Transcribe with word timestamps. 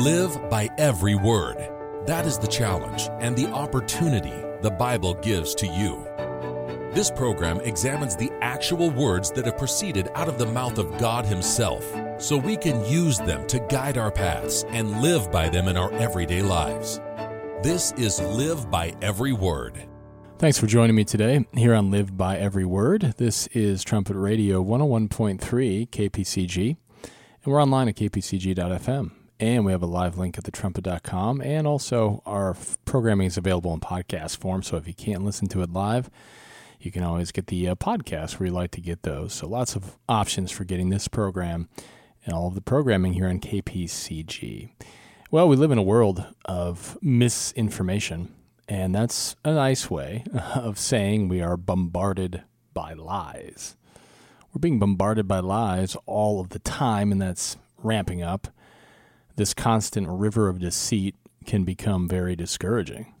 Live 0.00 0.48
by 0.48 0.70
every 0.78 1.14
word. 1.14 1.58
That 2.06 2.24
is 2.24 2.38
the 2.38 2.46
challenge 2.46 3.10
and 3.20 3.36
the 3.36 3.50
opportunity 3.50 4.32
the 4.62 4.70
Bible 4.70 5.12
gives 5.12 5.54
to 5.56 5.66
you. 5.66 6.02
This 6.94 7.10
program 7.10 7.60
examines 7.60 8.16
the 8.16 8.32
actual 8.40 8.88
words 8.88 9.30
that 9.32 9.44
have 9.44 9.58
proceeded 9.58 10.08
out 10.14 10.26
of 10.26 10.38
the 10.38 10.46
mouth 10.46 10.78
of 10.78 10.96
God 10.96 11.26
Himself 11.26 11.84
so 12.18 12.38
we 12.38 12.56
can 12.56 12.82
use 12.90 13.18
them 13.18 13.46
to 13.48 13.60
guide 13.68 13.98
our 13.98 14.10
paths 14.10 14.64
and 14.68 15.02
live 15.02 15.30
by 15.30 15.50
them 15.50 15.68
in 15.68 15.76
our 15.76 15.92
everyday 15.92 16.40
lives. 16.40 16.98
This 17.62 17.92
is 17.98 18.22
Live 18.22 18.70
by 18.70 18.94
Every 19.02 19.34
Word. 19.34 19.86
Thanks 20.38 20.58
for 20.58 20.66
joining 20.66 20.96
me 20.96 21.04
today 21.04 21.44
here 21.52 21.74
on 21.74 21.90
Live 21.90 22.16
by 22.16 22.38
Every 22.38 22.64
Word. 22.64 23.16
This 23.18 23.48
is 23.48 23.84
Trumpet 23.84 24.16
Radio 24.16 24.64
101.3 24.64 25.90
KPCG, 25.90 26.76
and 27.02 27.52
we're 27.52 27.62
online 27.62 27.88
at 27.88 27.96
kpcg.fm. 27.96 29.19
And 29.40 29.64
we 29.64 29.72
have 29.72 29.82
a 29.82 29.86
live 29.86 30.18
link 30.18 30.36
at 30.36 30.44
thetrumpet.com, 30.44 31.40
and 31.40 31.66
also 31.66 32.22
our 32.26 32.54
programming 32.84 33.26
is 33.26 33.38
available 33.38 33.72
in 33.72 33.80
podcast 33.80 34.36
form. 34.36 34.62
So 34.62 34.76
if 34.76 34.86
you 34.86 34.92
can't 34.92 35.24
listen 35.24 35.48
to 35.48 35.62
it 35.62 35.72
live, 35.72 36.10
you 36.78 36.92
can 36.92 37.02
always 37.02 37.32
get 37.32 37.46
the 37.46 37.68
uh, 37.68 37.74
podcast 37.74 38.38
where 38.38 38.48
you 38.48 38.52
like 38.52 38.70
to 38.72 38.82
get 38.82 39.02
those. 39.02 39.32
So 39.32 39.48
lots 39.48 39.76
of 39.76 39.96
options 40.10 40.50
for 40.50 40.64
getting 40.64 40.90
this 40.90 41.08
program 41.08 41.70
and 42.26 42.34
all 42.34 42.48
of 42.48 42.54
the 42.54 42.60
programming 42.60 43.14
here 43.14 43.28
on 43.28 43.40
KPCG. 43.40 44.72
Well, 45.30 45.48
we 45.48 45.56
live 45.56 45.70
in 45.70 45.78
a 45.78 45.82
world 45.82 46.22
of 46.44 46.98
misinformation, 47.00 48.34
and 48.68 48.94
that's 48.94 49.36
a 49.42 49.54
nice 49.54 49.88
way 49.88 50.22
of 50.54 50.78
saying 50.78 51.28
we 51.28 51.40
are 51.40 51.56
bombarded 51.56 52.42
by 52.74 52.92
lies. 52.92 53.74
We're 54.52 54.60
being 54.60 54.78
bombarded 54.78 55.26
by 55.26 55.40
lies 55.40 55.96
all 56.04 56.42
of 56.42 56.50
the 56.50 56.58
time, 56.58 57.10
and 57.10 57.22
that's 57.22 57.56
ramping 57.78 58.22
up. 58.22 58.48
This 59.36 59.54
constant 59.54 60.08
river 60.08 60.48
of 60.48 60.58
deceit 60.58 61.14
can 61.46 61.64
become 61.64 62.08
very 62.08 62.36
discouraging. 62.36 63.14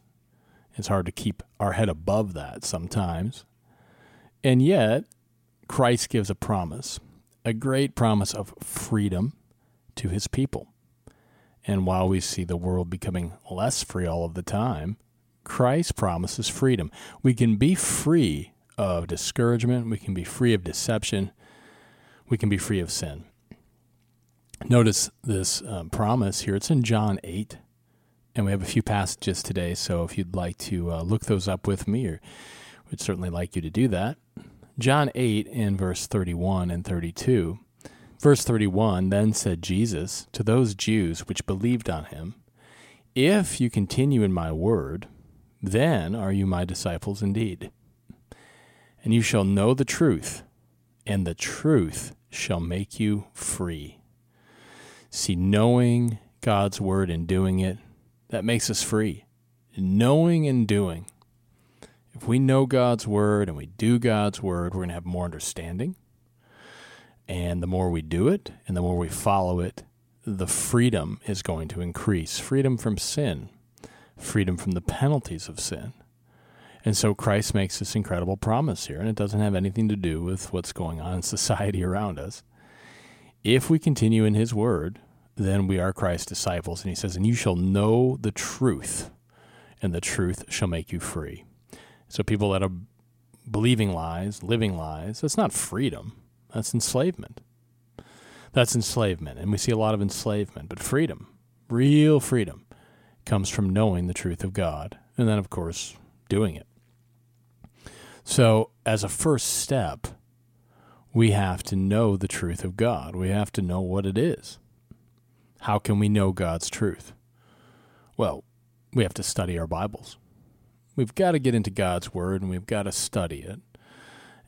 It's 0.76 0.88
hard 0.88 1.06
to 1.06 1.12
keep 1.12 1.42
our 1.58 1.72
head 1.72 1.88
above 1.88 2.34
that 2.34 2.64
sometimes. 2.64 3.44
And 4.42 4.62
yet, 4.62 5.04
Christ 5.68 6.08
gives 6.08 6.30
a 6.30 6.34
promise, 6.34 7.00
a 7.44 7.52
great 7.52 7.94
promise 7.94 8.34
of 8.34 8.54
freedom 8.60 9.34
to 9.96 10.08
his 10.08 10.26
people. 10.26 10.68
And 11.66 11.86
while 11.86 12.08
we 12.08 12.20
see 12.20 12.44
the 12.44 12.56
world 12.56 12.88
becoming 12.88 13.34
less 13.50 13.82
free 13.82 14.06
all 14.06 14.24
of 14.24 14.34
the 14.34 14.42
time, 14.42 14.96
Christ 15.44 15.96
promises 15.96 16.48
freedom. 16.48 16.90
We 17.22 17.34
can 17.34 17.56
be 17.56 17.74
free 17.74 18.52
of 18.78 19.06
discouragement, 19.06 19.90
we 19.90 19.98
can 19.98 20.14
be 20.14 20.24
free 20.24 20.54
of 20.54 20.64
deception, 20.64 21.32
we 22.28 22.38
can 22.38 22.48
be 22.48 22.56
free 22.56 22.80
of 22.80 22.90
sin. 22.90 23.24
Notice 24.68 25.10
this 25.22 25.62
um, 25.66 25.90
promise 25.90 26.42
here. 26.42 26.54
It's 26.54 26.70
in 26.70 26.82
John 26.82 27.18
8, 27.24 27.58
and 28.34 28.44
we 28.44 28.52
have 28.52 28.62
a 28.62 28.66
few 28.66 28.82
passages 28.82 29.42
today. 29.42 29.74
So 29.74 30.04
if 30.04 30.16
you'd 30.16 30.36
like 30.36 30.58
to 30.58 30.92
uh, 30.92 31.02
look 31.02 31.26
those 31.26 31.48
up 31.48 31.66
with 31.66 31.88
me, 31.88 32.06
or 32.06 32.20
we'd 32.90 33.00
certainly 33.00 33.30
like 33.30 33.56
you 33.56 33.62
to 33.62 33.70
do 33.70 33.88
that. 33.88 34.16
John 34.78 35.10
8 35.14 35.46
in 35.46 35.76
verse 35.76 36.06
31 36.06 36.70
and 36.70 36.84
32 36.84 37.58
Verse 38.20 38.44
31 38.44 39.08
Then 39.08 39.32
said 39.32 39.62
Jesus 39.62 40.26
to 40.32 40.42
those 40.42 40.74
Jews 40.74 41.26
which 41.26 41.46
believed 41.46 41.88
on 41.88 42.04
him, 42.04 42.34
If 43.14 43.60
you 43.60 43.70
continue 43.70 44.22
in 44.22 44.32
my 44.32 44.52
word, 44.52 45.08
then 45.62 46.14
are 46.14 46.32
you 46.32 46.46
my 46.46 46.66
disciples 46.66 47.22
indeed. 47.22 47.70
And 49.02 49.14
you 49.14 49.22
shall 49.22 49.44
know 49.44 49.72
the 49.72 49.86
truth, 49.86 50.42
and 51.06 51.26
the 51.26 51.34
truth 51.34 52.14
shall 52.28 52.60
make 52.60 53.00
you 53.00 53.24
free. 53.32 53.99
See, 55.10 55.34
knowing 55.34 56.18
God's 56.40 56.80
word 56.80 57.10
and 57.10 57.26
doing 57.26 57.60
it, 57.60 57.78
that 58.28 58.44
makes 58.44 58.70
us 58.70 58.82
free. 58.82 59.26
Knowing 59.76 60.46
and 60.46 60.66
doing. 60.66 61.06
If 62.14 62.26
we 62.26 62.38
know 62.38 62.66
God's 62.66 63.06
word 63.06 63.48
and 63.48 63.56
we 63.56 63.66
do 63.66 63.98
God's 63.98 64.42
word, 64.42 64.74
we're 64.74 64.80
going 64.80 64.88
to 64.88 64.94
have 64.94 65.06
more 65.06 65.24
understanding 65.24 65.96
and 67.30 67.62
the 67.62 67.68
more 67.68 67.90
we 67.90 68.02
do 68.02 68.26
it 68.26 68.50
and 68.66 68.76
the 68.76 68.80
more 68.80 68.98
we 68.98 69.08
follow 69.08 69.60
it, 69.60 69.84
the 70.26 70.48
freedom 70.48 71.20
is 71.26 71.42
going 71.42 71.68
to 71.68 71.80
increase 71.80 72.40
freedom 72.40 72.76
from 72.76 72.98
sin, 72.98 73.50
freedom 74.18 74.56
from 74.56 74.72
the 74.72 74.80
penalties 74.80 75.48
of 75.48 75.60
sin. 75.60 75.92
And 76.84 76.96
so 76.96 77.14
Christ 77.14 77.54
makes 77.54 77.78
this 77.78 77.94
incredible 77.94 78.36
promise 78.36 78.88
here, 78.88 78.98
and 78.98 79.08
it 79.08 79.14
doesn't 79.14 79.38
have 79.38 79.54
anything 79.54 79.88
to 79.90 79.94
do 79.94 80.20
with 80.24 80.52
what's 80.52 80.72
going 80.72 81.00
on 81.00 81.14
in 81.14 81.22
society 81.36 81.84
around 81.84 82.18
us. 82.18 82.42
If 83.42 83.70
we 83.70 83.78
continue 83.78 84.24
in 84.24 84.34
His 84.34 84.54
Word, 84.54 85.00
then 85.36 85.66
we 85.66 85.78
are 85.78 85.92
Christ's 85.92 86.26
disciples. 86.26 86.82
And 86.82 86.90
He 86.90 86.94
says, 86.94 87.16
And 87.16 87.26
you 87.26 87.34
shall 87.34 87.56
know 87.56 88.18
the 88.20 88.32
truth, 88.32 89.10
and 89.80 89.94
the 89.94 90.00
truth 90.00 90.44
shall 90.48 90.68
make 90.68 90.92
you 90.92 91.00
free. 91.00 91.44
So 92.08 92.22
people 92.22 92.50
that 92.50 92.62
are 92.62 92.72
believing 93.50 93.92
lies, 93.92 94.42
living 94.42 94.76
lies, 94.76 95.20
that's 95.20 95.36
not 95.36 95.52
freedom. 95.52 96.20
That's 96.52 96.74
enslavement. 96.74 97.40
That's 98.52 98.74
enslavement. 98.74 99.38
And 99.38 99.50
we 99.50 99.58
see 99.58 99.72
a 99.72 99.78
lot 99.78 99.94
of 99.94 100.02
enslavement. 100.02 100.68
But 100.68 100.80
freedom, 100.80 101.28
real 101.68 102.20
freedom, 102.20 102.66
comes 103.24 103.48
from 103.48 103.70
knowing 103.70 104.06
the 104.06 104.14
truth 104.14 104.42
of 104.42 104.52
God. 104.52 104.98
And 105.16 105.28
then, 105.28 105.38
of 105.38 105.50
course, 105.50 105.96
doing 106.28 106.56
it. 106.56 106.66
So, 108.24 108.70
as 108.84 109.02
a 109.04 109.08
first 109.08 109.46
step, 109.46 110.08
we 111.12 111.32
have 111.32 111.62
to 111.64 111.76
know 111.76 112.16
the 112.16 112.28
truth 112.28 112.64
of 112.64 112.76
God. 112.76 113.16
We 113.16 113.28
have 113.30 113.52
to 113.52 113.62
know 113.62 113.80
what 113.80 114.06
it 114.06 114.16
is. 114.16 114.58
How 115.60 115.78
can 115.78 115.98
we 115.98 116.08
know 116.08 116.32
God's 116.32 116.70
truth? 116.70 117.12
Well, 118.16 118.44
we 118.92 119.02
have 119.02 119.14
to 119.14 119.22
study 119.22 119.58
our 119.58 119.66
Bibles. 119.66 120.16
We've 120.96 121.14
got 121.14 121.32
to 121.32 121.38
get 121.38 121.54
into 121.54 121.70
God's 121.70 122.14
Word 122.14 122.42
and 122.42 122.50
we've 122.50 122.66
got 122.66 122.84
to 122.84 122.92
study 122.92 123.40
it 123.40 123.60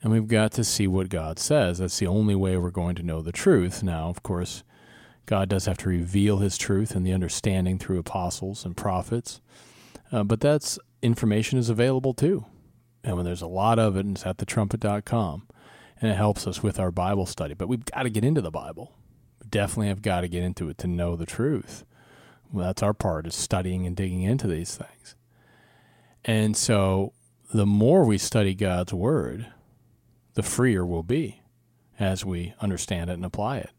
and 0.03 0.13
we've 0.13 0.29
got 0.29 0.53
to 0.53 0.65
see 0.65 0.87
what 0.87 1.09
God 1.09 1.39
says. 1.39 1.79
That's 1.79 1.99
the 1.99 2.07
only 2.07 2.35
way 2.35 2.57
we're 2.57 2.71
going 2.71 2.97
to 2.97 3.03
know 3.03 3.23
the 3.23 3.33
truth. 3.33 3.83
Now, 3.83 4.09
of 4.09 4.23
course, 4.23 4.63
God 5.27 5.49
does 5.49 5.67
have 5.67 5.79
to 5.79 5.89
reveal 5.89 6.39
his 6.39 6.59
truth 6.59 6.95
and 6.95 7.07
the 7.07 7.13
understanding 7.13 7.79
through 7.79 7.99
apostles 7.99 8.65
and 8.65 8.77
prophets. 8.77 9.41
Uh, 10.11 10.25
but 10.25 10.41
that's 10.41 10.79
information 11.03 11.59
is 11.59 11.69
available 11.69 12.15
too. 12.15 12.45
And 13.05 13.17
when 13.17 13.25
there's 13.25 13.43
a 13.43 13.47
lot 13.47 13.79
of 13.79 13.97
it, 13.97 14.05
and 14.05 14.17
it's 14.17 14.27
at 14.27 14.39
thetrumpet.com. 14.39 15.47
And 16.03 16.11
it 16.11 16.17
helps 16.17 16.49
us 16.49 16.65
with 16.65 16.81
our 16.81 16.91
Bible 16.91 17.27
study. 17.27 17.55
But 17.55 17.69
we've 17.69 17.85
got 17.85 18.03
to 18.03 18.11
get 18.11 18.25
into 18.25 18.41
the 18.41 18.51
Bible. 18.51 18.93
We 19.41 19.49
definitely 19.49 19.87
have 19.87 20.03
got 20.03 20.23
to 20.23 20.29
get 20.29 20.43
into 20.43 20.69
it 20.69 20.77
to 20.79 20.89
know 20.89 21.15
the 21.15 21.25
truth. 21.25 21.85
Well, 22.51 22.67
that's 22.67 22.83
our 22.83 22.93
part, 22.93 23.27
is 23.27 23.37
studying 23.37 23.87
and 23.87 23.95
digging 23.95 24.23
into 24.23 24.49
these 24.49 24.75
things. 24.75 25.15
And 26.25 26.57
so 26.57 27.13
the 27.55 27.67
more 27.67 28.05
we 28.05 28.19
study 28.19 28.53
God's 28.53 28.93
Word, 28.93 29.47
the 30.35 30.43
freer 30.43 30.85
we'll 30.85 31.05
be 31.05 31.41
as 32.01 32.25
we 32.25 32.53
understand 32.61 33.09
it 33.09 33.15
and 33.15 33.25
apply 33.25 33.59
it. 33.59 33.71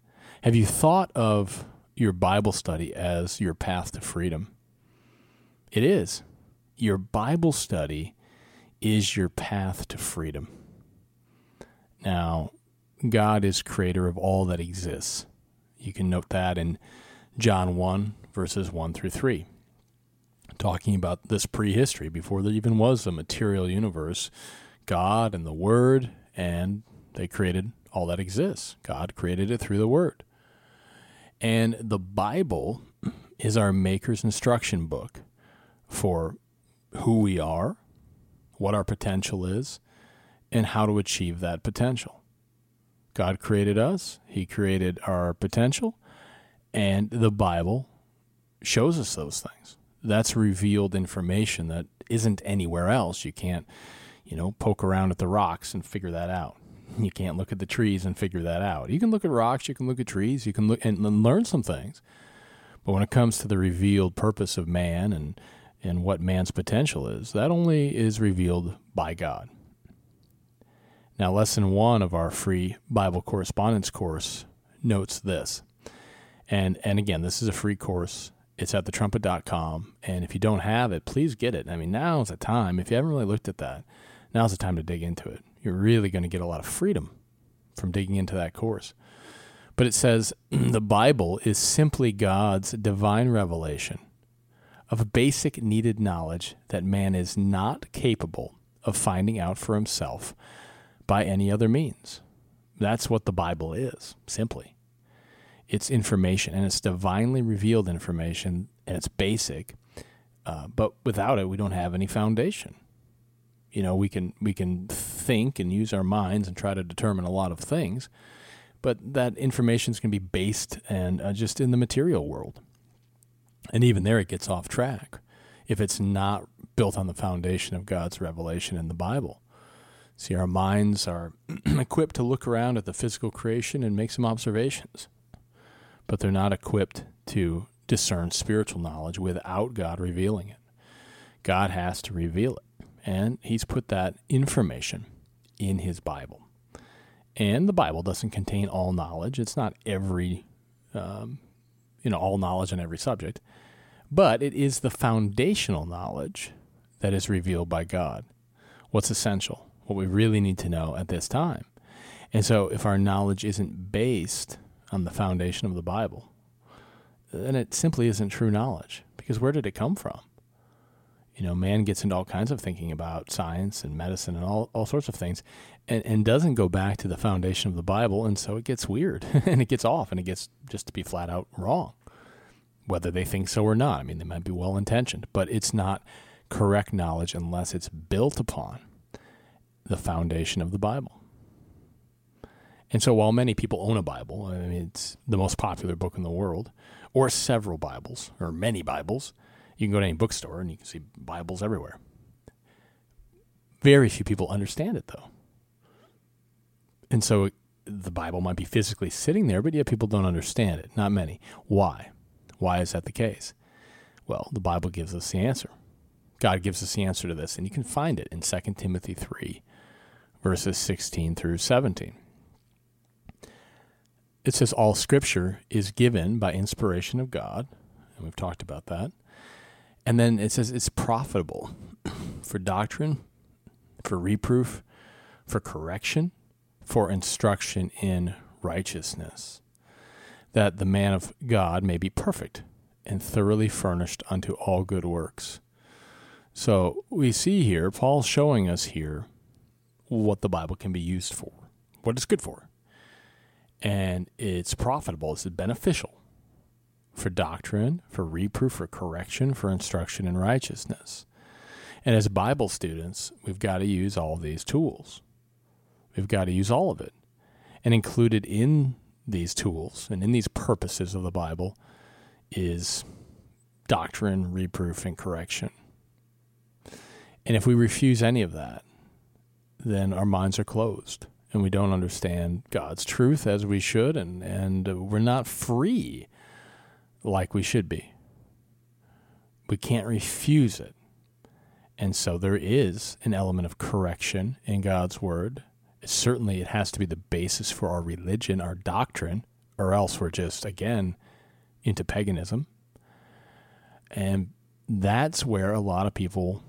Have 0.43 0.55
you 0.55 0.65
thought 0.65 1.11
of 1.15 1.65
your 1.93 2.13
Bible 2.13 2.53
study 2.53 2.95
as 2.95 3.41
your 3.41 3.53
path 3.53 3.91
to 3.91 4.01
freedom? 4.01 4.55
It 5.73 5.83
is. 5.83 6.23
Your 6.77 6.97
Bible 6.97 7.51
study 7.51 8.15
is 8.79 9.17
your 9.17 9.27
path 9.27 9.89
to 9.89 9.97
freedom. 9.97 10.47
Now, 12.03 12.51
God 13.07 13.43
is 13.45 13.61
creator 13.61 14.07
of 14.07 14.17
all 14.17 14.45
that 14.45 14.59
exists. 14.59 15.25
You 15.77 15.93
can 15.93 16.09
note 16.09 16.29
that 16.29 16.57
in 16.57 16.77
John 17.37 17.75
1, 17.75 18.13
verses 18.33 18.71
1 18.71 18.93
through 18.93 19.09
3, 19.09 19.45
talking 20.57 20.95
about 20.95 21.27
this 21.27 21.45
prehistory, 21.45 22.09
before 22.09 22.41
there 22.41 22.53
even 22.53 22.77
was 22.77 23.05
a 23.05 23.11
material 23.11 23.69
universe. 23.69 24.31
God 24.85 25.33
and 25.33 25.45
the 25.45 25.53
Word 25.53 26.11
and 26.35 26.83
they 27.15 27.27
created 27.27 27.71
all 27.91 28.07
that 28.07 28.19
exists. 28.19 28.75
God 28.83 29.15
created 29.15 29.51
it 29.51 29.59
through 29.59 29.77
the 29.77 29.87
Word. 29.87 30.23
And 31.39 31.75
the 31.79 31.99
Bible 31.99 32.81
is 33.37 33.57
our 33.57 33.73
maker's 33.73 34.23
instruction 34.23 34.87
book 34.87 35.21
for 35.87 36.37
who 36.97 37.19
we 37.19 37.39
are, 37.39 37.77
what 38.53 38.73
our 38.73 38.83
potential 38.83 39.45
is, 39.45 39.79
and 40.53 40.67
how 40.67 40.85
to 40.85 40.97
achieve 40.97 41.39
that 41.39 41.63
potential. 41.63 42.21
God 43.13 43.39
created 43.39 43.77
us, 43.77 44.19
He 44.25 44.45
created 44.45 44.99
our 45.05 45.33
potential, 45.33 45.97
and 46.73 47.09
the 47.09 47.31
Bible 47.31 47.87
shows 48.61 48.99
us 48.99 49.15
those 49.15 49.41
things. 49.41 49.77
That's 50.03 50.35
revealed 50.35 50.95
information 50.95 51.67
that 51.67 51.85
isn't 52.09 52.41
anywhere 52.45 52.89
else. 52.89 53.25
You 53.25 53.31
can't 53.33 53.67
you 54.23 54.37
know, 54.37 54.51
poke 54.51 54.83
around 54.83 55.11
at 55.11 55.17
the 55.17 55.27
rocks 55.27 55.73
and 55.73 55.85
figure 55.85 56.11
that 56.11 56.29
out. 56.29 56.57
You 56.97 57.11
can't 57.11 57.37
look 57.37 57.51
at 57.51 57.59
the 57.59 57.65
trees 57.65 58.05
and 58.05 58.17
figure 58.17 58.41
that 58.41 58.61
out. 58.61 58.89
You 58.89 58.99
can 58.99 59.11
look 59.11 59.25
at 59.25 59.31
rocks, 59.31 59.67
you 59.67 59.75
can 59.75 59.87
look 59.87 59.99
at 59.99 60.07
trees, 60.07 60.45
you 60.45 60.53
can 60.53 60.67
look 60.67 60.83
and 60.83 61.23
learn 61.23 61.45
some 61.45 61.63
things. 61.63 62.01
But 62.85 62.93
when 62.93 63.03
it 63.03 63.09
comes 63.09 63.37
to 63.39 63.47
the 63.47 63.57
revealed 63.57 64.15
purpose 64.15 64.57
of 64.57 64.67
man 64.67 65.13
and 65.13 65.39
and 65.85 66.03
what 66.03 66.21
man's 66.21 66.51
potential 66.51 67.07
is, 67.07 67.33
that 67.33 67.51
only 67.51 67.95
is 67.95 68.19
revealed 68.19 68.77
by 68.95 69.13
God. 69.13 69.49
Now, 71.23 71.31
lesson 71.31 71.69
one 71.69 72.01
of 72.01 72.13
our 72.13 72.29
free 72.29 72.75
Bible 72.89 73.21
correspondence 73.21 73.89
course 73.89 74.43
notes 74.83 75.21
this. 75.21 75.63
And, 76.49 76.77
and 76.83 76.99
again, 76.99 77.21
this 77.21 77.41
is 77.41 77.47
a 77.47 77.53
free 77.53 77.77
course, 77.77 78.33
It's 78.57 78.75
at 78.75 78.83
thetrumpet.com. 78.83 79.93
And 80.03 80.25
if 80.25 80.33
you 80.33 80.41
don't 80.41 80.59
have 80.59 80.91
it, 80.91 81.05
please 81.05 81.35
get 81.35 81.55
it. 81.55 81.69
I 81.69 81.77
mean, 81.77 81.91
now's 81.91 82.27
the 82.27 82.35
time. 82.35 82.77
If 82.77 82.91
you 82.91 82.97
haven't 82.97 83.09
really 83.09 83.23
looked 83.23 83.47
at 83.47 83.57
that, 83.59 83.85
now's 84.33 84.51
the 84.51 84.57
time 84.57 84.75
to 84.75 84.83
dig 84.83 85.01
into 85.01 85.29
it. 85.29 85.45
You're 85.61 85.75
really 85.75 86.09
going 86.09 86.23
to 86.23 86.27
get 86.27 86.41
a 86.41 86.45
lot 86.45 86.59
of 86.59 86.65
freedom 86.65 87.11
from 87.77 87.93
digging 87.93 88.15
into 88.15 88.35
that 88.35 88.51
course. 88.51 88.93
But 89.77 89.87
it 89.87 89.93
says 89.93 90.33
the 90.49 90.81
Bible 90.81 91.39
is 91.45 91.57
simply 91.57 92.11
God's 92.11 92.73
divine 92.73 93.29
revelation 93.29 93.99
of 94.89 95.13
basic 95.13 95.63
needed 95.63 96.01
knowledge 96.01 96.57
that 96.67 96.83
man 96.83 97.15
is 97.15 97.37
not 97.37 97.93
capable 97.93 98.55
of 98.83 98.97
finding 98.97 99.39
out 99.39 99.57
for 99.57 99.75
himself 99.75 100.35
by 101.07 101.23
any 101.23 101.51
other 101.51 101.67
means. 101.67 102.21
That's 102.79 103.09
what 103.09 103.25
the 103.25 103.33
Bible 103.33 103.73
is, 103.73 104.15
simply. 104.27 104.75
It's 105.67 105.89
information, 105.89 106.53
and 106.53 106.65
it's 106.65 106.81
divinely 106.81 107.41
revealed 107.41 107.87
information, 107.87 108.67
and 108.85 108.97
it's 108.97 109.07
basic. 109.07 109.75
Uh, 110.45 110.67
but 110.67 110.93
without 111.05 111.39
it, 111.39 111.47
we 111.49 111.57
don't 111.57 111.71
have 111.71 111.93
any 111.93 112.07
foundation. 112.07 112.75
You 113.71 113.81
know, 113.81 113.95
we 113.95 114.09
can 114.09 114.33
we 114.41 114.53
can 114.53 114.87
think 114.87 115.57
and 115.57 115.71
use 115.71 115.93
our 115.93 116.03
minds 116.03 116.47
and 116.47 116.55
try 116.55 116.73
to 116.73 116.83
determine 116.83 117.25
a 117.25 117.31
lot 117.31 117.51
of 117.51 117.59
things, 117.59 118.09
but 118.81 118.97
that 119.13 119.37
information 119.37 119.91
is 119.91 119.99
going 119.99 120.11
to 120.11 120.19
be 120.19 120.23
based 120.23 120.77
and 120.89 121.21
uh, 121.21 121.33
just 121.33 121.59
in 121.59 121.71
the 121.71 121.77
material 121.77 122.27
world. 122.27 122.61
And 123.71 123.83
even 123.83 124.03
there, 124.03 124.19
it 124.19 124.27
gets 124.27 124.49
off 124.49 124.67
track 124.67 125.19
if 125.67 125.79
it's 125.79 125.99
not 125.99 126.47
built 126.75 126.97
on 126.97 127.07
the 127.07 127.13
foundation 127.13 127.75
of 127.75 127.85
God's 127.85 128.19
revelation 128.19 128.77
in 128.77 128.89
the 128.89 128.93
Bible. 128.93 129.41
See, 130.15 130.35
our 130.35 130.47
minds 130.47 131.07
are 131.07 131.33
equipped 131.65 132.15
to 132.15 132.23
look 132.23 132.47
around 132.47 132.77
at 132.77 132.85
the 132.85 132.93
physical 132.93 133.31
creation 133.31 133.83
and 133.83 133.95
make 133.95 134.11
some 134.11 134.25
observations, 134.25 135.07
but 136.07 136.19
they're 136.19 136.31
not 136.31 136.53
equipped 136.53 137.03
to 137.27 137.67
discern 137.87 138.31
spiritual 138.31 138.81
knowledge 138.81 139.19
without 139.19 139.73
God 139.73 139.99
revealing 139.99 140.49
it. 140.49 140.57
God 141.43 141.71
has 141.71 142.01
to 142.03 142.13
reveal 142.13 142.57
it, 142.57 142.85
and 143.05 143.37
He's 143.41 143.65
put 143.65 143.89
that 143.89 144.15
information 144.29 145.05
in 145.59 145.79
His 145.79 145.99
Bible. 145.99 146.41
And 147.35 147.67
the 147.67 147.73
Bible 147.73 148.03
doesn't 148.03 148.29
contain 148.29 148.67
all 148.67 148.93
knowledge. 148.93 149.39
It's 149.39 149.57
not 149.57 149.73
every, 149.85 150.45
um, 150.93 151.39
you 152.03 152.11
know, 152.11 152.17
all 152.17 152.37
knowledge 152.37 152.71
on 152.71 152.79
every 152.79 152.97
subject, 152.97 153.41
but 154.11 154.43
it 154.43 154.53
is 154.53 154.79
the 154.79 154.91
foundational 154.91 155.85
knowledge 155.85 156.51
that 156.99 157.13
is 157.13 157.29
revealed 157.29 157.67
by 157.67 157.83
God. 157.83 158.25
What's 158.91 159.09
essential, 159.09 159.71
what 159.85 159.95
we 159.95 160.05
really 160.05 160.39
need 160.39 160.57
to 160.59 160.69
know 160.69 160.95
at 160.95 161.07
this 161.07 161.27
time. 161.27 161.65
And 162.31 162.43
so, 162.43 162.67
if 162.69 162.85
our 162.85 162.97
knowledge 162.97 163.45
isn't 163.45 163.91
based 163.91 164.57
on 164.91 165.03
the 165.03 165.11
foundation 165.11 165.67
of 165.67 165.75
the 165.75 165.83
Bible, 165.83 166.29
then 167.31 167.55
it 167.55 167.73
simply 167.73 168.07
isn't 168.07 168.29
true 168.29 168.51
knowledge. 168.51 169.03
Because 169.17 169.39
where 169.39 169.51
did 169.51 169.65
it 169.65 169.71
come 169.71 169.95
from? 169.95 170.19
You 171.35 171.45
know, 171.45 171.55
man 171.55 171.83
gets 171.83 172.03
into 172.03 172.15
all 172.15 172.25
kinds 172.25 172.51
of 172.51 172.61
thinking 172.61 172.91
about 172.91 173.31
science 173.31 173.83
and 173.83 173.97
medicine 173.97 174.35
and 174.35 174.45
all, 174.45 174.69
all 174.73 174.85
sorts 174.85 175.09
of 175.09 175.15
things 175.15 175.41
and, 175.87 176.05
and 176.05 176.23
doesn't 176.23 176.55
go 176.55 176.69
back 176.69 176.97
to 176.97 177.07
the 177.07 177.17
foundation 177.17 177.69
of 177.69 177.75
the 177.75 177.83
Bible. 177.83 178.25
And 178.25 178.37
so 178.37 178.55
it 178.55 178.63
gets 178.63 178.87
weird 178.87 179.25
and 179.45 179.61
it 179.61 179.67
gets 179.67 179.85
off 179.85 180.11
and 180.11 180.19
it 180.19 180.23
gets 180.23 180.49
just 180.69 180.87
to 180.87 180.93
be 180.93 181.01
flat 181.01 181.29
out 181.29 181.47
wrong, 181.57 181.93
whether 182.85 183.09
they 183.09 183.25
think 183.25 183.49
so 183.49 183.63
or 183.63 183.75
not. 183.75 183.99
I 183.99 184.03
mean, 184.03 184.19
they 184.19 184.25
might 184.25 184.43
be 184.43 184.51
well 184.51 184.77
intentioned, 184.77 185.27
but 185.33 185.49
it's 185.49 185.73
not 185.73 186.03
correct 186.49 186.93
knowledge 186.93 187.33
unless 187.33 187.73
it's 187.73 187.89
built 187.89 188.39
upon 188.39 188.79
the 189.85 189.97
foundation 189.97 190.61
of 190.61 190.71
the 190.71 190.79
Bible. 190.79 191.21
And 192.91 193.01
so 193.01 193.13
while 193.13 193.31
many 193.31 193.53
people 193.55 193.81
own 193.81 193.97
a 193.97 194.03
Bible, 194.03 194.45
I 194.45 194.57
mean, 194.59 194.87
it's 194.87 195.17
the 195.27 195.37
most 195.37 195.57
popular 195.57 195.95
book 195.95 196.15
in 196.15 196.23
the 196.23 196.29
world, 196.29 196.71
or 197.13 197.29
several 197.29 197.77
Bibles, 197.77 198.31
or 198.39 198.51
many 198.51 198.83
Bibles, 198.83 199.33
you 199.77 199.87
can 199.87 199.91
go 199.91 199.99
to 199.99 200.05
any 200.05 200.13
bookstore 200.13 200.61
and 200.61 200.69
you 200.69 200.77
can 200.77 200.85
see 200.85 201.01
Bibles 201.17 201.63
everywhere. 201.63 201.99
Very 203.81 204.09
few 204.09 204.23
people 204.23 204.47
understand 204.47 204.95
it, 204.95 205.07
though. 205.07 205.29
And 207.09 207.23
so 207.23 207.49
the 207.85 208.11
Bible 208.11 208.41
might 208.41 208.55
be 208.55 208.63
physically 208.63 209.09
sitting 209.09 209.47
there, 209.47 209.61
but 209.61 209.73
yet 209.73 209.87
people 209.87 210.07
don't 210.07 210.25
understand 210.25 210.79
it. 210.79 210.91
Not 210.95 211.11
many. 211.11 211.41
Why? 211.65 212.11
Why 212.59 212.79
is 212.79 212.93
that 212.93 213.05
the 213.05 213.11
case? 213.11 213.53
Well, 214.25 214.49
the 214.53 214.61
Bible 214.61 214.89
gives 214.89 215.13
us 215.13 215.31
the 215.31 215.39
answer. 215.39 215.69
God 216.39 216.61
gives 216.61 216.81
us 216.81 216.93
the 216.93 217.03
answer 217.03 217.27
to 217.27 217.33
this, 217.33 217.57
and 217.57 217.67
you 217.67 217.71
can 217.71 217.83
find 217.83 218.19
it 218.19 218.27
in 218.31 218.41
2 218.41 218.59
Timothy 218.77 219.13
3, 219.13 219.61
verses 220.43 220.77
16 220.77 221.35
through 221.35 221.57
17. 221.57 222.13
It 224.43 224.53
says, 224.53 224.73
All 224.73 224.93
scripture 224.93 225.61
is 225.69 225.91
given 225.91 226.37
by 226.37 226.51
inspiration 226.51 227.21
of 227.21 227.31
God, 227.31 227.69
and 228.15 228.25
we've 228.25 228.35
talked 228.35 228.61
about 228.61 228.87
that. 228.87 229.13
And 230.05 230.19
then 230.19 230.37
it 230.37 230.51
says 230.51 230.69
it's 230.69 230.89
profitable 230.89 231.75
for 232.43 232.59
doctrine, 232.59 233.23
for 234.03 234.19
reproof, 234.19 234.83
for 235.47 235.61
correction, 235.61 236.31
for 236.83 237.09
instruction 237.09 237.89
in 238.01 238.35
righteousness, 238.61 239.61
that 240.51 240.77
the 240.77 240.85
man 240.85 241.13
of 241.13 241.33
God 241.47 241.83
may 241.83 241.97
be 241.97 242.09
perfect 242.09 242.63
and 243.05 243.23
thoroughly 243.23 243.69
furnished 243.69 244.23
unto 244.29 244.53
all 244.53 244.83
good 244.83 245.05
works. 245.05 245.61
So 246.53 247.05
we 247.09 247.31
see 247.31 247.63
here, 247.63 247.89
Paul's 247.91 248.25
showing 248.25 248.69
us 248.69 248.85
here 248.85 249.25
what 250.21 250.41
the 250.41 250.49
Bible 250.49 250.75
can 250.75 250.91
be 250.91 250.99
used 250.99 251.33
for, 251.33 251.51
what 252.03 252.15
it's 252.15 252.25
good 252.25 252.41
for. 252.41 252.69
And 253.81 254.29
it's 254.37 254.75
profitable, 254.75 255.33
it's 255.33 255.45
beneficial 255.45 256.21
for 257.13 257.29
doctrine, 257.29 258.01
for 258.09 258.25
reproof, 258.25 258.73
for 258.73 258.87
correction, 258.87 259.53
for 259.53 259.69
instruction 259.69 260.27
in 260.27 260.37
righteousness. 260.37 261.25
And 262.05 262.15
as 262.15 262.27
Bible 262.27 262.69
students, 262.69 263.31
we've 263.45 263.59
got 263.59 263.79
to 263.79 263.85
use 263.85 264.17
all 264.17 264.35
these 264.35 264.63
tools. 264.63 265.21
We've 266.15 266.27
got 266.27 266.45
to 266.45 266.51
use 266.51 266.71
all 266.71 266.91
of 266.91 266.99
it. 267.01 267.13
And 267.83 267.93
included 267.93 268.45
in 268.45 268.95
these 269.27 269.53
tools 269.53 270.07
and 270.11 270.23
in 270.23 270.31
these 270.31 270.47
purposes 270.47 271.15
of 271.15 271.23
the 271.23 271.31
Bible 271.31 271.77
is 272.51 273.03
doctrine, 273.87 274.51
reproof, 274.51 275.05
and 275.05 275.17
correction. 275.17 275.69
And 277.45 277.57
if 277.57 277.67
we 277.67 277.73
refuse 277.73 278.23
any 278.23 278.41
of 278.41 278.53
that, 278.53 278.83
then 279.83 280.13
our 280.13 280.25
minds 280.25 280.59
are 280.59 280.63
closed 280.63 281.27
and 281.53 281.61
we 281.61 281.69
don't 281.69 281.93
understand 281.93 282.63
God's 282.71 283.05
truth 283.05 283.45
as 283.45 283.65
we 283.65 283.79
should, 283.79 284.17
and, 284.17 284.41
and 284.41 285.09
we're 285.09 285.19
not 285.19 285.47
free 285.47 286.27
like 287.23 287.53
we 287.53 287.61
should 287.61 287.87
be. 287.87 288.11
We 289.69 289.77
can't 289.77 290.07
refuse 290.07 290.79
it. 290.79 290.95
And 291.97 292.15
so 292.15 292.39
there 292.39 292.57
is 292.57 293.17
an 293.23 293.35
element 293.35 293.67
of 293.67 293.77
correction 293.77 294.57
in 294.65 294.81
God's 294.81 295.21
word. 295.21 295.63
Certainly, 296.03 296.59
it 296.59 296.67
has 296.67 296.91
to 296.91 296.99
be 296.99 297.05
the 297.05 297.15
basis 297.15 297.71
for 297.71 297.89
our 297.89 298.01
religion, 298.01 298.59
our 298.59 298.75
doctrine, 298.75 299.45
or 299.77 299.93
else 299.93 300.19
we're 300.19 300.31
just, 300.31 300.65
again, 300.65 301.15
into 301.83 302.03
paganism. 302.03 302.65
And 304.09 304.49
that's 304.89 305.45
where 305.45 305.71
a 305.71 305.79
lot 305.79 306.07
of 306.07 306.13
people 306.15 306.63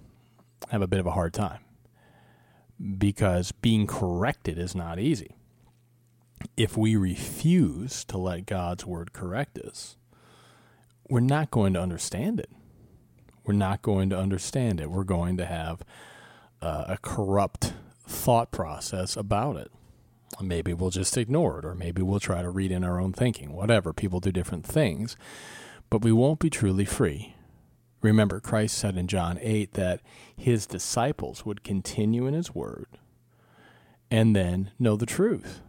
have 0.71 0.83
a 0.83 0.87
bit 0.87 1.00
of 1.00 1.06
a 1.06 1.12
hard 1.12 1.33
time 1.33 1.63
because 2.99 3.52
being 3.52 3.87
corrected 3.87 4.59
is 4.59 4.75
not 4.75 4.99
easy. 4.99 5.37
If 6.57 6.76
we 6.76 6.97
refuse 6.97 8.04
to 8.04 8.19
let 8.19 8.47
God's 8.47 8.85
word 8.85 9.12
correct 9.12 9.59
us, 9.59 9.97
we're 11.09 11.21
not 11.21 11.50
going 11.50 11.73
to 11.75 11.81
understand 11.81 12.40
it. 12.40 12.50
We're 13.45 13.54
not 13.54 13.83
going 13.83 14.11
to 14.11 14.19
understand 14.19 14.81
it. 14.81 14.90
We're 14.90 15.04
going 15.04 15.37
to 15.37 15.47
have 15.47 15.83
uh, 16.62 16.85
a 16.88 16.99
corrupt 16.99 17.75
thought 18.07 18.50
process 18.50 19.16
about 19.16 19.57
it. 19.57 19.71
Maybe 20.40 20.73
we'll 20.73 20.90
just 20.90 21.16
ignore 21.16 21.59
it, 21.59 21.64
or 21.64 21.75
maybe 21.75 22.02
we'll 22.02 22.21
try 22.21 22.43
to 22.43 22.50
read 22.50 22.73
in 22.73 22.83
our 22.85 23.00
own 23.00 23.12
thinking. 23.12 23.52
Whatever. 23.52 23.93
People 23.93 24.21
do 24.21 24.33
different 24.33 24.66
things, 24.66 25.16
but 25.90 26.02
we 26.02 26.11
won't 26.11 26.40
be 26.40 26.50
truly 26.50 26.85
free. 26.85 27.34
Remember, 28.04 28.38
Christ 28.38 28.76
said 28.76 28.99
in 28.99 29.06
John 29.06 29.38
8 29.40 29.73
that 29.73 30.02
his 30.37 30.66
disciples 30.66 31.46
would 31.46 31.64
continue 31.64 32.26
in 32.26 32.34
his 32.34 32.54
word 32.54 32.99
and 34.11 34.37
then 34.37 34.73
know 34.78 34.94
the 34.94 35.06
truth 35.06 35.62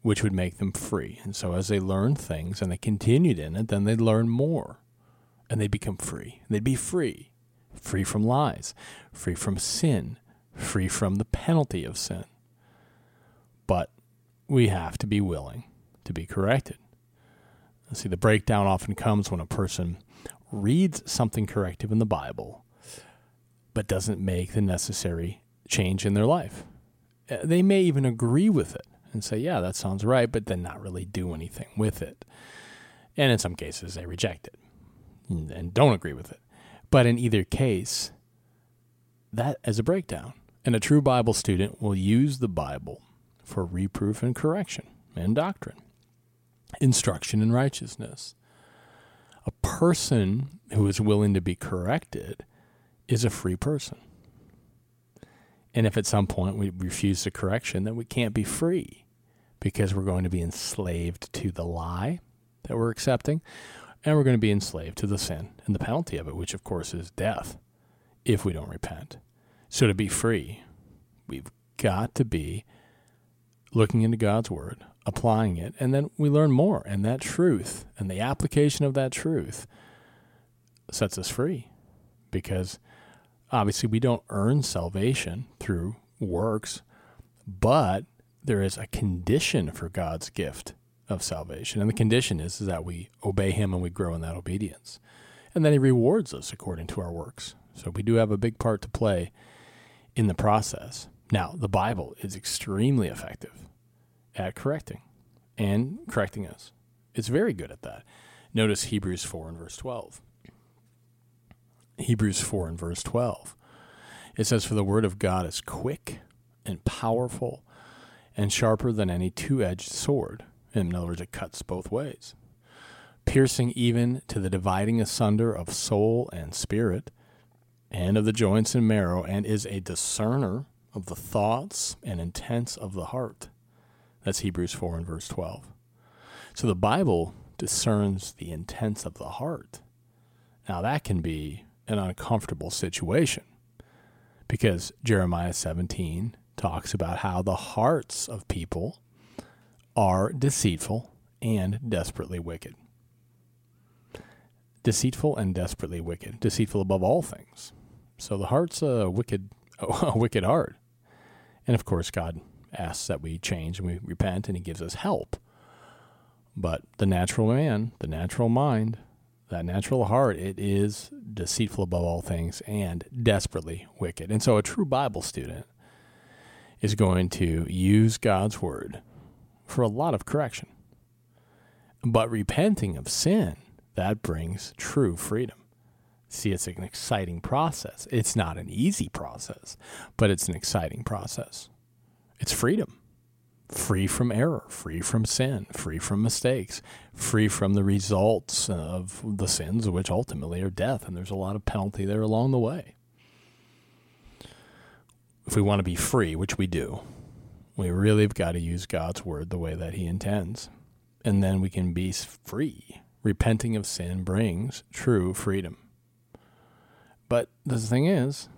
which 0.00 0.22
would 0.22 0.32
make 0.32 0.56
them 0.56 0.72
free. 0.72 1.20
And 1.22 1.36
so 1.36 1.52
as 1.52 1.68
they 1.68 1.78
learned 1.78 2.18
things 2.18 2.62
and 2.62 2.72
they 2.72 2.78
continued 2.78 3.38
in 3.38 3.54
it, 3.54 3.68
then 3.68 3.84
they'd 3.84 4.00
learn 4.00 4.30
more 4.30 4.78
and 5.50 5.60
they'd 5.60 5.70
become 5.70 5.98
free. 5.98 6.40
They'd 6.48 6.64
be 6.64 6.74
free, 6.74 7.32
free 7.74 8.02
from 8.02 8.24
lies, 8.24 8.74
free 9.12 9.34
from 9.34 9.58
sin, 9.58 10.16
free 10.54 10.88
from 10.88 11.16
the 11.16 11.26
penalty 11.26 11.84
of 11.84 11.98
sin. 11.98 12.24
But 13.66 13.90
we 14.48 14.68
have 14.68 14.96
to 14.96 15.06
be 15.06 15.20
willing 15.20 15.64
to 16.04 16.14
be 16.14 16.24
corrected. 16.24 16.78
See, 17.92 18.08
the 18.08 18.16
breakdown 18.16 18.66
often 18.66 18.94
comes 18.94 19.30
when 19.30 19.40
a 19.40 19.46
person 19.46 19.98
reads 20.50 21.02
something 21.10 21.46
corrective 21.46 21.92
in 21.92 21.98
the 21.98 22.06
Bible, 22.06 22.64
but 23.74 23.86
doesn't 23.86 24.20
make 24.20 24.52
the 24.52 24.60
necessary 24.60 25.42
change 25.68 26.06
in 26.06 26.14
their 26.14 26.26
life. 26.26 26.64
Uh, 27.30 27.38
they 27.44 27.62
may 27.62 27.82
even 27.82 28.04
agree 28.04 28.48
with 28.48 28.74
it, 28.74 28.86
and 29.12 29.24
say, 29.24 29.38
yeah, 29.38 29.60
that 29.60 29.76
sounds 29.76 30.04
right, 30.04 30.30
but 30.30 30.46
then 30.46 30.62
not 30.62 30.80
really 30.80 31.04
do 31.04 31.34
anything 31.34 31.68
with 31.76 32.02
it. 32.02 32.24
And 33.16 33.32
in 33.32 33.38
some 33.38 33.54
cases, 33.54 33.94
they 33.94 34.06
reject 34.06 34.46
it. 34.46 34.58
and 35.28 35.74
don't 35.74 35.92
agree 35.92 36.12
with 36.12 36.30
it. 36.30 36.40
But 36.90 37.06
in 37.06 37.18
either 37.18 37.44
case, 37.44 38.12
that 39.32 39.58
is 39.66 39.78
a 39.78 39.82
breakdown. 39.82 40.34
And 40.64 40.74
a 40.74 40.80
true 40.80 41.02
Bible 41.02 41.34
student 41.34 41.80
will 41.80 41.94
use 41.94 42.38
the 42.38 42.48
Bible 42.48 43.02
for 43.42 43.64
reproof 43.64 44.22
and 44.22 44.34
correction 44.34 44.86
and 45.16 45.34
doctrine, 45.34 45.78
instruction 46.80 47.40
in 47.40 47.52
righteousness. 47.52 48.34
A 49.48 49.52
person 49.62 50.60
who 50.74 50.86
is 50.88 51.00
willing 51.00 51.32
to 51.32 51.40
be 51.40 51.54
corrected 51.54 52.44
is 53.08 53.24
a 53.24 53.30
free 53.30 53.56
person. 53.56 53.96
And 55.72 55.86
if 55.86 55.96
at 55.96 56.04
some 56.04 56.26
point 56.26 56.58
we 56.58 56.68
refuse 56.68 57.24
the 57.24 57.30
correction, 57.30 57.84
then 57.84 57.96
we 57.96 58.04
can't 58.04 58.34
be 58.34 58.44
free 58.44 59.06
because 59.58 59.94
we're 59.94 60.02
going 60.02 60.24
to 60.24 60.28
be 60.28 60.42
enslaved 60.42 61.32
to 61.32 61.50
the 61.50 61.64
lie 61.64 62.20
that 62.64 62.76
we're 62.76 62.90
accepting, 62.90 63.40
and 64.04 64.16
we're 64.16 64.22
going 64.22 64.36
to 64.36 64.38
be 64.38 64.50
enslaved 64.50 64.98
to 64.98 65.06
the 65.06 65.16
sin 65.16 65.48
and 65.64 65.74
the 65.74 65.78
penalty 65.78 66.18
of 66.18 66.28
it, 66.28 66.36
which 66.36 66.52
of 66.52 66.62
course 66.62 66.92
is 66.92 67.10
death 67.12 67.56
if 68.26 68.44
we 68.44 68.52
don't 68.52 68.68
repent. 68.68 69.16
So 69.70 69.86
to 69.86 69.94
be 69.94 70.08
free, 70.08 70.62
we've 71.26 71.50
got 71.78 72.14
to 72.16 72.24
be 72.26 72.66
looking 73.72 74.02
into 74.02 74.18
God's 74.18 74.50
word, 74.50 74.84
applying 75.08 75.56
it, 75.56 75.74
and 75.80 75.94
then 75.94 76.10
we 76.18 76.28
learn 76.28 76.52
more. 76.52 76.82
And 76.84 77.02
that 77.02 77.22
truth 77.22 77.86
and 77.96 78.10
the 78.10 78.20
application 78.20 78.84
of 78.84 78.92
that 78.92 79.10
truth 79.10 79.66
sets 80.90 81.16
us 81.16 81.30
free 81.30 81.70
because 82.30 82.78
obviously 83.50 83.88
we 83.88 84.00
don't 84.00 84.22
earn 84.28 84.62
salvation 84.62 85.46
through 85.58 85.96
works, 86.20 86.82
but 87.46 88.04
there 88.44 88.60
is 88.62 88.76
a 88.76 88.86
condition 88.88 89.70
for 89.70 89.88
God's 89.88 90.28
gift 90.28 90.74
of 91.08 91.22
salvation. 91.22 91.80
And 91.80 91.88
the 91.88 91.94
condition 91.94 92.38
is, 92.38 92.60
is 92.60 92.66
that 92.66 92.84
we 92.84 93.08
obey 93.24 93.50
Him 93.50 93.72
and 93.72 93.82
we 93.82 93.88
grow 93.88 94.14
in 94.14 94.20
that 94.20 94.36
obedience. 94.36 95.00
And 95.54 95.64
then 95.64 95.72
He 95.72 95.78
rewards 95.78 96.34
us 96.34 96.52
according 96.52 96.86
to 96.88 97.00
our 97.00 97.10
works. 97.10 97.54
So 97.72 97.90
we 97.90 98.02
do 98.02 98.14
have 98.16 98.30
a 98.30 98.36
big 98.36 98.58
part 98.58 98.82
to 98.82 98.90
play 98.90 99.32
in 100.14 100.26
the 100.26 100.34
process. 100.34 101.08
Now, 101.32 101.54
the 101.56 101.68
Bible 101.68 102.14
is 102.20 102.36
extremely 102.36 103.08
effective 103.08 103.68
at 104.34 104.54
correcting 104.54 105.02
and 105.56 105.98
correcting 106.08 106.46
us. 106.46 106.72
It's 107.14 107.28
very 107.28 107.52
good 107.52 107.70
at 107.70 107.82
that. 107.82 108.04
Notice 108.54 108.84
Hebrews 108.84 109.24
4 109.24 109.48
and 109.48 109.58
verse 109.58 109.76
12. 109.76 110.20
Hebrews 111.98 112.40
4 112.40 112.68
and 112.68 112.78
verse 112.78 113.02
12. 113.02 113.56
It 114.36 114.46
says, 114.46 114.64
For 114.64 114.74
the 114.74 114.84
word 114.84 115.04
of 115.04 115.18
God 115.18 115.46
is 115.46 115.60
quick 115.60 116.20
and 116.64 116.84
powerful 116.84 117.64
and 118.36 118.52
sharper 118.52 118.92
than 118.92 119.10
any 119.10 119.30
two 119.30 119.62
edged 119.62 119.90
sword. 119.90 120.44
In 120.72 120.94
other 120.94 121.08
words, 121.08 121.20
it 121.20 121.32
cuts 121.32 121.62
both 121.62 121.90
ways, 121.90 122.36
piercing 123.24 123.72
even 123.72 124.22
to 124.28 124.38
the 124.38 124.50
dividing 124.50 125.00
asunder 125.00 125.52
of 125.52 125.72
soul 125.72 126.30
and 126.32 126.54
spirit 126.54 127.10
and 127.90 128.16
of 128.16 128.24
the 128.24 128.32
joints 128.32 128.74
and 128.74 128.86
marrow, 128.86 129.24
and 129.24 129.44
is 129.46 129.66
a 129.66 129.80
discerner 129.80 130.66
of 130.94 131.06
the 131.06 131.16
thoughts 131.16 131.96
and 132.02 132.20
intents 132.20 132.76
of 132.76 132.92
the 132.92 133.06
heart. 133.06 133.48
That's 134.28 134.40
Hebrews 134.40 134.74
4 134.74 134.98
and 134.98 135.06
verse 135.06 135.26
12. 135.26 135.72
So 136.52 136.66
the 136.66 136.74
Bible 136.74 137.32
discerns 137.56 138.32
the 138.32 138.50
intents 138.50 139.06
of 139.06 139.14
the 139.14 139.24
heart. 139.24 139.80
Now, 140.68 140.82
that 140.82 141.02
can 141.02 141.22
be 141.22 141.64
an 141.86 141.98
uncomfortable 141.98 142.70
situation 142.70 143.44
because 144.46 144.92
Jeremiah 145.02 145.54
17 145.54 146.36
talks 146.58 146.92
about 146.92 147.20
how 147.20 147.40
the 147.40 147.56
hearts 147.56 148.28
of 148.28 148.46
people 148.48 148.98
are 149.96 150.30
deceitful 150.30 151.10
and 151.40 151.80
desperately 151.88 152.38
wicked. 152.38 152.74
Deceitful 154.82 155.38
and 155.38 155.54
desperately 155.54 156.02
wicked. 156.02 156.38
Deceitful 156.38 156.82
above 156.82 157.02
all 157.02 157.22
things. 157.22 157.72
So 158.18 158.36
the 158.36 158.48
heart's 158.48 158.82
a 158.82 159.08
wicked, 159.08 159.48
a 159.78 160.18
wicked 160.18 160.44
heart. 160.44 160.76
And 161.66 161.74
of 161.74 161.86
course, 161.86 162.10
God 162.10 162.42
asks 162.78 163.06
that 163.08 163.20
we 163.20 163.38
change 163.38 163.78
and 163.78 163.86
we 163.86 163.98
repent, 164.02 164.48
and 164.48 164.56
He 164.56 164.62
gives 164.62 164.80
us 164.82 164.94
help. 164.94 165.36
But 166.56 166.82
the 166.98 167.06
natural 167.06 167.48
man, 167.48 167.92
the 167.98 168.06
natural 168.06 168.48
mind, 168.48 168.98
that 169.48 169.64
natural 169.64 170.06
heart, 170.06 170.36
it 170.36 170.58
is 170.58 171.10
deceitful 171.32 171.84
above 171.84 172.02
all 172.02 172.20
things 172.20 172.60
and 172.66 173.04
desperately 173.22 173.86
wicked. 173.98 174.30
And 174.30 174.42
so 174.42 174.56
a 174.56 174.62
true 174.62 174.84
Bible 174.84 175.22
student 175.22 175.66
is 176.80 176.94
going 176.94 177.28
to 177.30 177.66
use 177.68 178.18
God's 178.18 178.60
word 178.60 179.02
for 179.66 179.82
a 179.82 179.88
lot 179.88 180.14
of 180.14 180.24
correction. 180.24 180.68
But 182.04 182.30
repenting 182.30 182.96
of 182.96 183.08
sin, 183.08 183.56
that 183.94 184.22
brings 184.22 184.72
true 184.76 185.16
freedom. 185.16 185.58
See, 186.28 186.52
it's 186.52 186.66
an 186.66 186.84
exciting 186.84 187.40
process. 187.40 188.06
It's 188.10 188.36
not 188.36 188.58
an 188.58 188.68
easy 188.68 189.08
process, 189.08 189.76
but 190.16 190.30
it's 190.30 190.48
an 190.48 190.54
exciting 190.54 191.02
process. 191.02 191.68
It's 192.40 192.52
freedom 192.52 192.98
free 193.70 194.06
from 194.06 194.32
error, 194.32 194.64
free 194.68 195.00
from 195.00 195.24
sin, 195.24 195.66
free 195.72 195.98
from 195.98 196.22
mistakes, 196.22 196.80
free 197.14 197.48
from 197.48 197.74
the 197.74 197.84
results 197.84 198.68
of 198.70 199.22
the 199.24 199.46
sins, 199.48 199.88
which 199.88 200.10
ultimately 200.10 200.62
are 200.62 200.70
death. 200.70 201.06
And 201.06 201.16
there's 201.16 201.30
a 201.30 201.36
lot 201.36 201.56
of 201.56 201.64
penalty 201.64 202.04
there 202.04 202.22
along 202.22 202.50
the 202.50 202.58
way. 202.58 202.94
If 205.46 205.56
we 205.56 205.62
want 205.62 205.80
to 205.80 205.84
be 205.84 205.94
free, 205.94 206.36
which 206.36 206.58
we 206.58 206.66
do, 206.66 207.00
we 207.76 207.90
really 207.90 208.22
have 208.22 208.34
got 208.34 208.52
to 208.52 208.60
use 208.60 208.86
God's 208.86 209.24
word 209.24 209.50
the 209.50 209.58
way 209.58 209.74
that 209.74 209.94
He 209.94 210.06
intends. 210.06 210.68
And 211.24 211.42
then 211.42 211.60
we 211.60 211.70
can 211.70 211.92
be 211.92 212.12
free. 212.12 213.02
Repenting 213.22 213.76
of 213.76 213.86
sin 213.86 214.24
brings 214.24 214.82
true 214.92 215.34
freedom. 215.34 215.76
But 217.28 217.50
the 217.66 217.78
thing 217.78 218.06
is, 218.06 218.48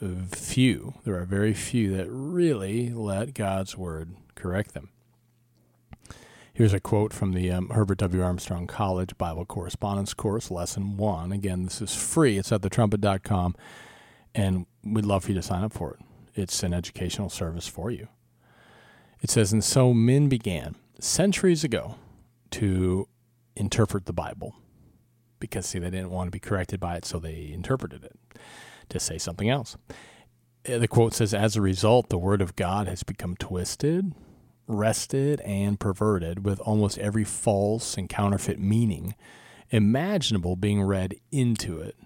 few, 0.00 0.94
there 1.04 1.16
are 1.16 1.24
very 1.24 1.54
few 1.54 1.96
that 1.96 2.08
really 2.08 2.90
let 2.90 3.34
God's 3.34 3.76
word 3.76 4.14
correct 4.34 4.72
them. 4.72 4.90
Here's 6.52 6.72
a 6.72 6.80
quote 6.80 7.12
from 7.12 7.32
the 7.32 7.50
um, 7.50 7.70
Herbert 7.70 7.98
W. 7.98 8.22
Armstrong 8.22 8.66
College 8.66 9.16
Bible 9.16 9.44
Correspondence 9.44 10.14
Course, 10.14 10.50
Lesson 10.50 10.96
1. 10.96 11.32
Again, 11.32 11.64
this 11.64 11.80
is 11.80 11.94
free. 11.94 12.38
It's 12.38 12.52
at 12.52 12.62
thetrumpet.com, 12.62 13.56
and 14.34 14.66
we'd 14.82 15.06
love 15.06 15.24
for 15.24 15.30
you 15.30 15.36
to 15.36 15.42
sign 15.42 15.64
up 15.64 15.72
for 15.72 15.94
it. 15.94 16.00
It's 16.34 16.62
an 16.62 16.74
educational 16.74 17.30
service 17.30 17.66
for 17.66 17.90
you. 17.90 18.08
It 19.22 19.30
says, 19.30 19.52
And 19.52 19.64
so 19.64 19.92
men 19.92 20.28
began 20.28 20.76
centuries 20.98 21.64
ago 21.64 21.96
to 22.52 23.08
interpret 23.56 24.06
the 24.06 24.12
Bible 24.12 24.54
because, 25.38 25.66
see, 25.66 25.78
they 25.78 25.90
didn't 25.90 26.10
want 26.10 26.26
to 26.26 26.30
be 26.30 26.40
corrected 26.40 26.80
by 26.80 26.96
it, 26.96 27.04
so 27.04 27.18
they 27.18 27.50
interpreted 27.52 28.04
it 28.04 28.18
to 28.90 29.00
say 29.00 29.18
something 29.18 29.48
else. 29.48 29.76
Uh, 30.68 30.78
the 30.78 30.88
quote 30.88 31.14
says, 31.14 31.32
As 31.32 31.56
a 31.56 31.62
result, 31.62 32.08
the 32.08 32.18
Word 32.18 32.42
of 32.42 32.56
God 32.56 32.86
has 32.86 33.02
become 33.02 33.36
twisted, 33.36 34.12
wrested, 34.66 35.40
and 35.40 35.80
perverted, 35.80 36.44
with 36.44 36.60
almost 36.60 36.98
every 36.98 37.24
false 37.24 37.96
and 37.96 38.08
counterfeit 38.08 38.58
meaning 38.58 39.14
imaginable 39.70 40.56
being 40.56 40.82
read 40.82 41.14
into 41.30 41.80
it. 41.80 41.96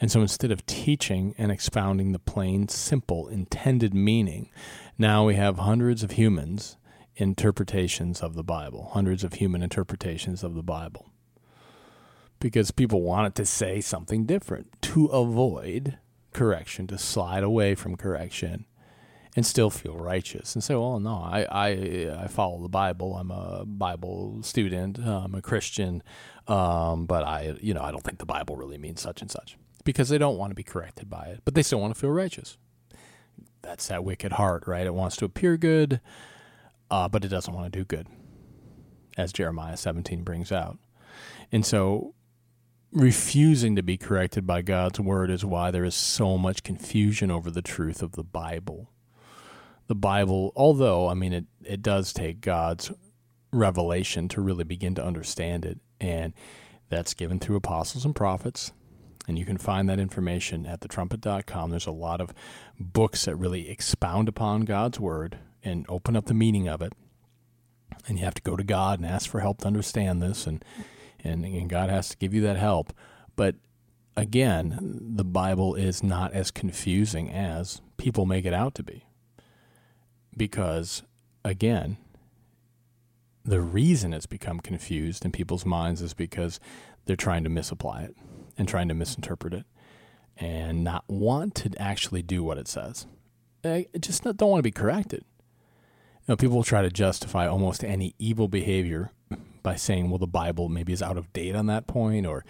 And 0.00 0.10
so 0.10 0.20
instead 0.20 0.50
of 0.50 0.66
teaching 0.66 1.34
and 1.38 1.52
expounding 1.52 2.10
the 2.10 2.18
plain, 2.18 2.66
simple, 2.66 3.28
intended 3.28 3.94
meaning, 3.94 4.50
now 4.98 5.24
we 5.24 5.36
have 5.36 5.58
hundreds 5.58 6.02
of 6.02 6.12
humans 6.12 6.76
interpretations 7.16 8.22
of 8.22 8.34
the 8.34 8.42
Bible, 8.42 8.90
hundreds 8.94 9.22
of 9.22 9.34
human 9.34 9.62
interpretations 9.62 10.42
of 10.42 10.54
the 10.54 10.62
Bible. 10.62 11.11
Because 12.42 12.72
people 12.72 13.02
want 13.02 13.28
it 13.28 13.34
to 13.36 13.46
say 13.46 13.80
something 13.80 14.26
different 14.26 14.70
to 14.82 15.06
avoid 15.06 15.98
correction, 16.32 16.88
to 16.88 16.98
slide 16.98 17.44
away 17.44 17.76
from 17.76 17.96
correction 17.96 18.66
and 19.34 19.46
still 19.46 19.70
feel 19.70 19.96
righteous 19.96 20.54
and 20.54 20.62
say, 20.62 20.74
well, 20.74 21.00
no, 21.00 21.14
I, 21.14 21.46
I, 21.50 21.68
I 22.24 22.26
follow 22.26 22.60
the 22.60 22.68
Bible. 22.68 23.16
I'm 23.16 23.30
a 23.30 23.64
Bible 23.64 24.42
student. 24.42 24.98
I'm 24.98 25.34
a 25.34 25.40
Christian. 25.40 26.02
Um, 26.48 27.06
but 27.06 27.24
I, 27.24 27.54
you 27.60 27.72
know, 27.72 27.82
I 27.82 27.90
don't 27.92 28.02
think 28.04 28.18
the 28.18 28.26
Bible 28.26 28.56
really 28.56 28.76
means 28.76 29.00
such 29.00 29.22
and 29.22 29.30
such 29.30 29.56
because 29.84 30.08
they 30.08 30.18
don't 30.18 30.36
want 30.36 30.50
to 30.50 30.54
be 30.54 30.62
corrected 30.62 31.08
by 31.08 31.26
it, 31.26 31.40
but 31.44 31.54
they 31.54 31.62
still 31.62 31.80
want 31.80 31.94
to 31.94 32.00
feel 32.00 32.10
righteous. 32.10 32.58
That's 33.62 33.88
that 33.88 34.04
wicked 34.04 34.32
heart, 34.32 34.64
right? 34.66 34.84
It 34.84 34.94
wants 34.94 35.16
to 35.18 35.24
appear 35.24 35.56
good, 35.56 36.00
uh, 36.90 37.08
but 37.08 37.24
it 37.24 37.28
doesn't 37.28 37.54
want 37.54 37.72
to 37.72 37.78
do 37.78 37.84
good, 37.84 38.08
as 39.16 39.32
Jeremiah 39.32 39.76
17 39.76 40.24
brings 40.24 40.50
out. 40.50 40.78
And 41.52 41.64
so 41.64 42.14
refusing 42.92 43.76
to 43.76 43.82
be 43.82 43.96
corrected 43.96 44.46
by 44.46 44.62
God's 44.62 45.00
word 45.00 45.30
is 45.30 45.44
why 45.44 45.70
there 45.70 45.84
is 45.84 45.94
so 45.94 46.36
much 46.36 46.62
confusion 46.62 47.30
over 47.30 47.50
the 47.50 47.62
truth 47.62 48.02
of 48.02 48.12
the 48.12 48.24
Bible 48.24 48.92
the 49.92 49.96
Bible, 49.96 50.54
although, 50.56 51.08
I 51.08 51.14
mean, 51.14 51.34
it, 51.34 51.44
it 51.62 51.82
does 51.82 52.14
take 52.14 52.40
God's 52.40 52.92
revelation 53.52 54.26
to 54.28 54.40
really 54.40 54.64
begin 54.64 54.94
to 54.94 55.04
understand 55.04 55.66
it. 55.66 55.80
And 56.00 56.32
that's 56.88 57.12
given 57.12 57.38
through 57.38 57.56
apostles 57.56 58.06
and 58.06 58.14
prophets. 58.14 58.72
And 59.28 59.38
you 59.38 59.44
can 59.44 59.58
find 59.58 59.88
that 59.90 60.00
information 60.00 60.64
at 60.64 60.80
thetrumpet.com. 60.80 61.70
There's 61.70 61.86
a 61.86 61.92
lot 61.92 62.22
of 62.22 62.32
books 62.80 63.26
that 63.26 63.36
really 63.36 63.68
expound 63.68 64.28
upon 64.28 64.62
God's 64.62 64.98
word 64.98 65.38
and 65.62 65.84
open 65.90 66.16
up 66.16 66.24
the 66.24 66.32
meaning 66.32 66.68
of 66.68 66.80
it. 66.80 66.94
And 68.08 68.18
you 68.18 68.24
have 68.24 68.34
to 68.34 68.42
go 68.42 68.56
to 68.56 68.64
God 68.64 68.98
and 68.98 69.06
ask 69.06 69.28
for 69.28 69.40
help 69.40 69.58
to 69.58 69.66
understand 69.66 70.22
this. 70.22 70.46
And 70.46 70.64
and, 71.22 71.44
and 71.44 71.68
God 71.68 71.90
has 71.90 72.10
to 72.10 72.16
give 72.16 72.34
you 72.34 72.40
that 72.42 72.56
help. 72.56 72.92
But 73.36 73.56
again, 74.16 74.98
the 75.00 75.24
Bible 75.24 75.74
is 75.74 76.02
not 76.02 76.32
as 76.32 76.50
confusing 76.50 77.30
as 77.30 77.80
people 77.96 78.26
make 78.26 78.44
it 78.44 78.54
out 78.54 78.74
to 78.76 78.82
be. 78.82 79.06
Because, 80.36 81.02
again, 81.44 81.98
the 83.44 83.60
reason 83.60 84.12
it's 84.12 84.26
become 84.26 84.60
confused 84.60 85.24
in 85.24 85.32
people's 85.32 85.66
minds 85.66 86.00
is 86.00 86.14
because 86.14 86.60
they're 87.04 87.16
trying 87.16 87.44
to 87.44 87.50
misapply 87.50 88.02
it 88.02 88.16
and 88.56 88.68
trying 88.68 88.88
to 88.88 88.94
misinterpret 88.94 89.54
it 89.54 89.66
and 90.36 90.84
not 90.84 91.04
want 91.08 91.54
to 91.56 91.70
actually 91.80 92.22
do 92.22 92.42
what 92.42 92.58
it 92.58 92.68
says. 92.68 93.06
They 93.62 93.88
just 93.98 94.22
don't 94.24 94.40
want 94.40 94.58
to 94.58 94.62
be 94.62 94.70
corrected. 94.70 95.24
You 96.22 96.32
know, 96.32 96.36
people 96.36 96.56
will 96.56 96.64
try 96.64 96.82
to 96.82 96.90
justify 96.90 97.46
almost 97.46 97.84
any 97.84 98.14
evil 98.18 98.48
behavior 98.48 99.10
by 99.62 99.76
saying, 99.76 100.10
well, 100.10 100.18
the 100.18 100.26
Bible 100.26 100.68
maybe 100.68 100.92
is 100.92 101.02
out 101.02 101.16
of 101.16 101.32
date 101.32 101.54
on 101.54 101.66
that 101.66 101.86
point, 101.86 102.26
or 102.26 102.44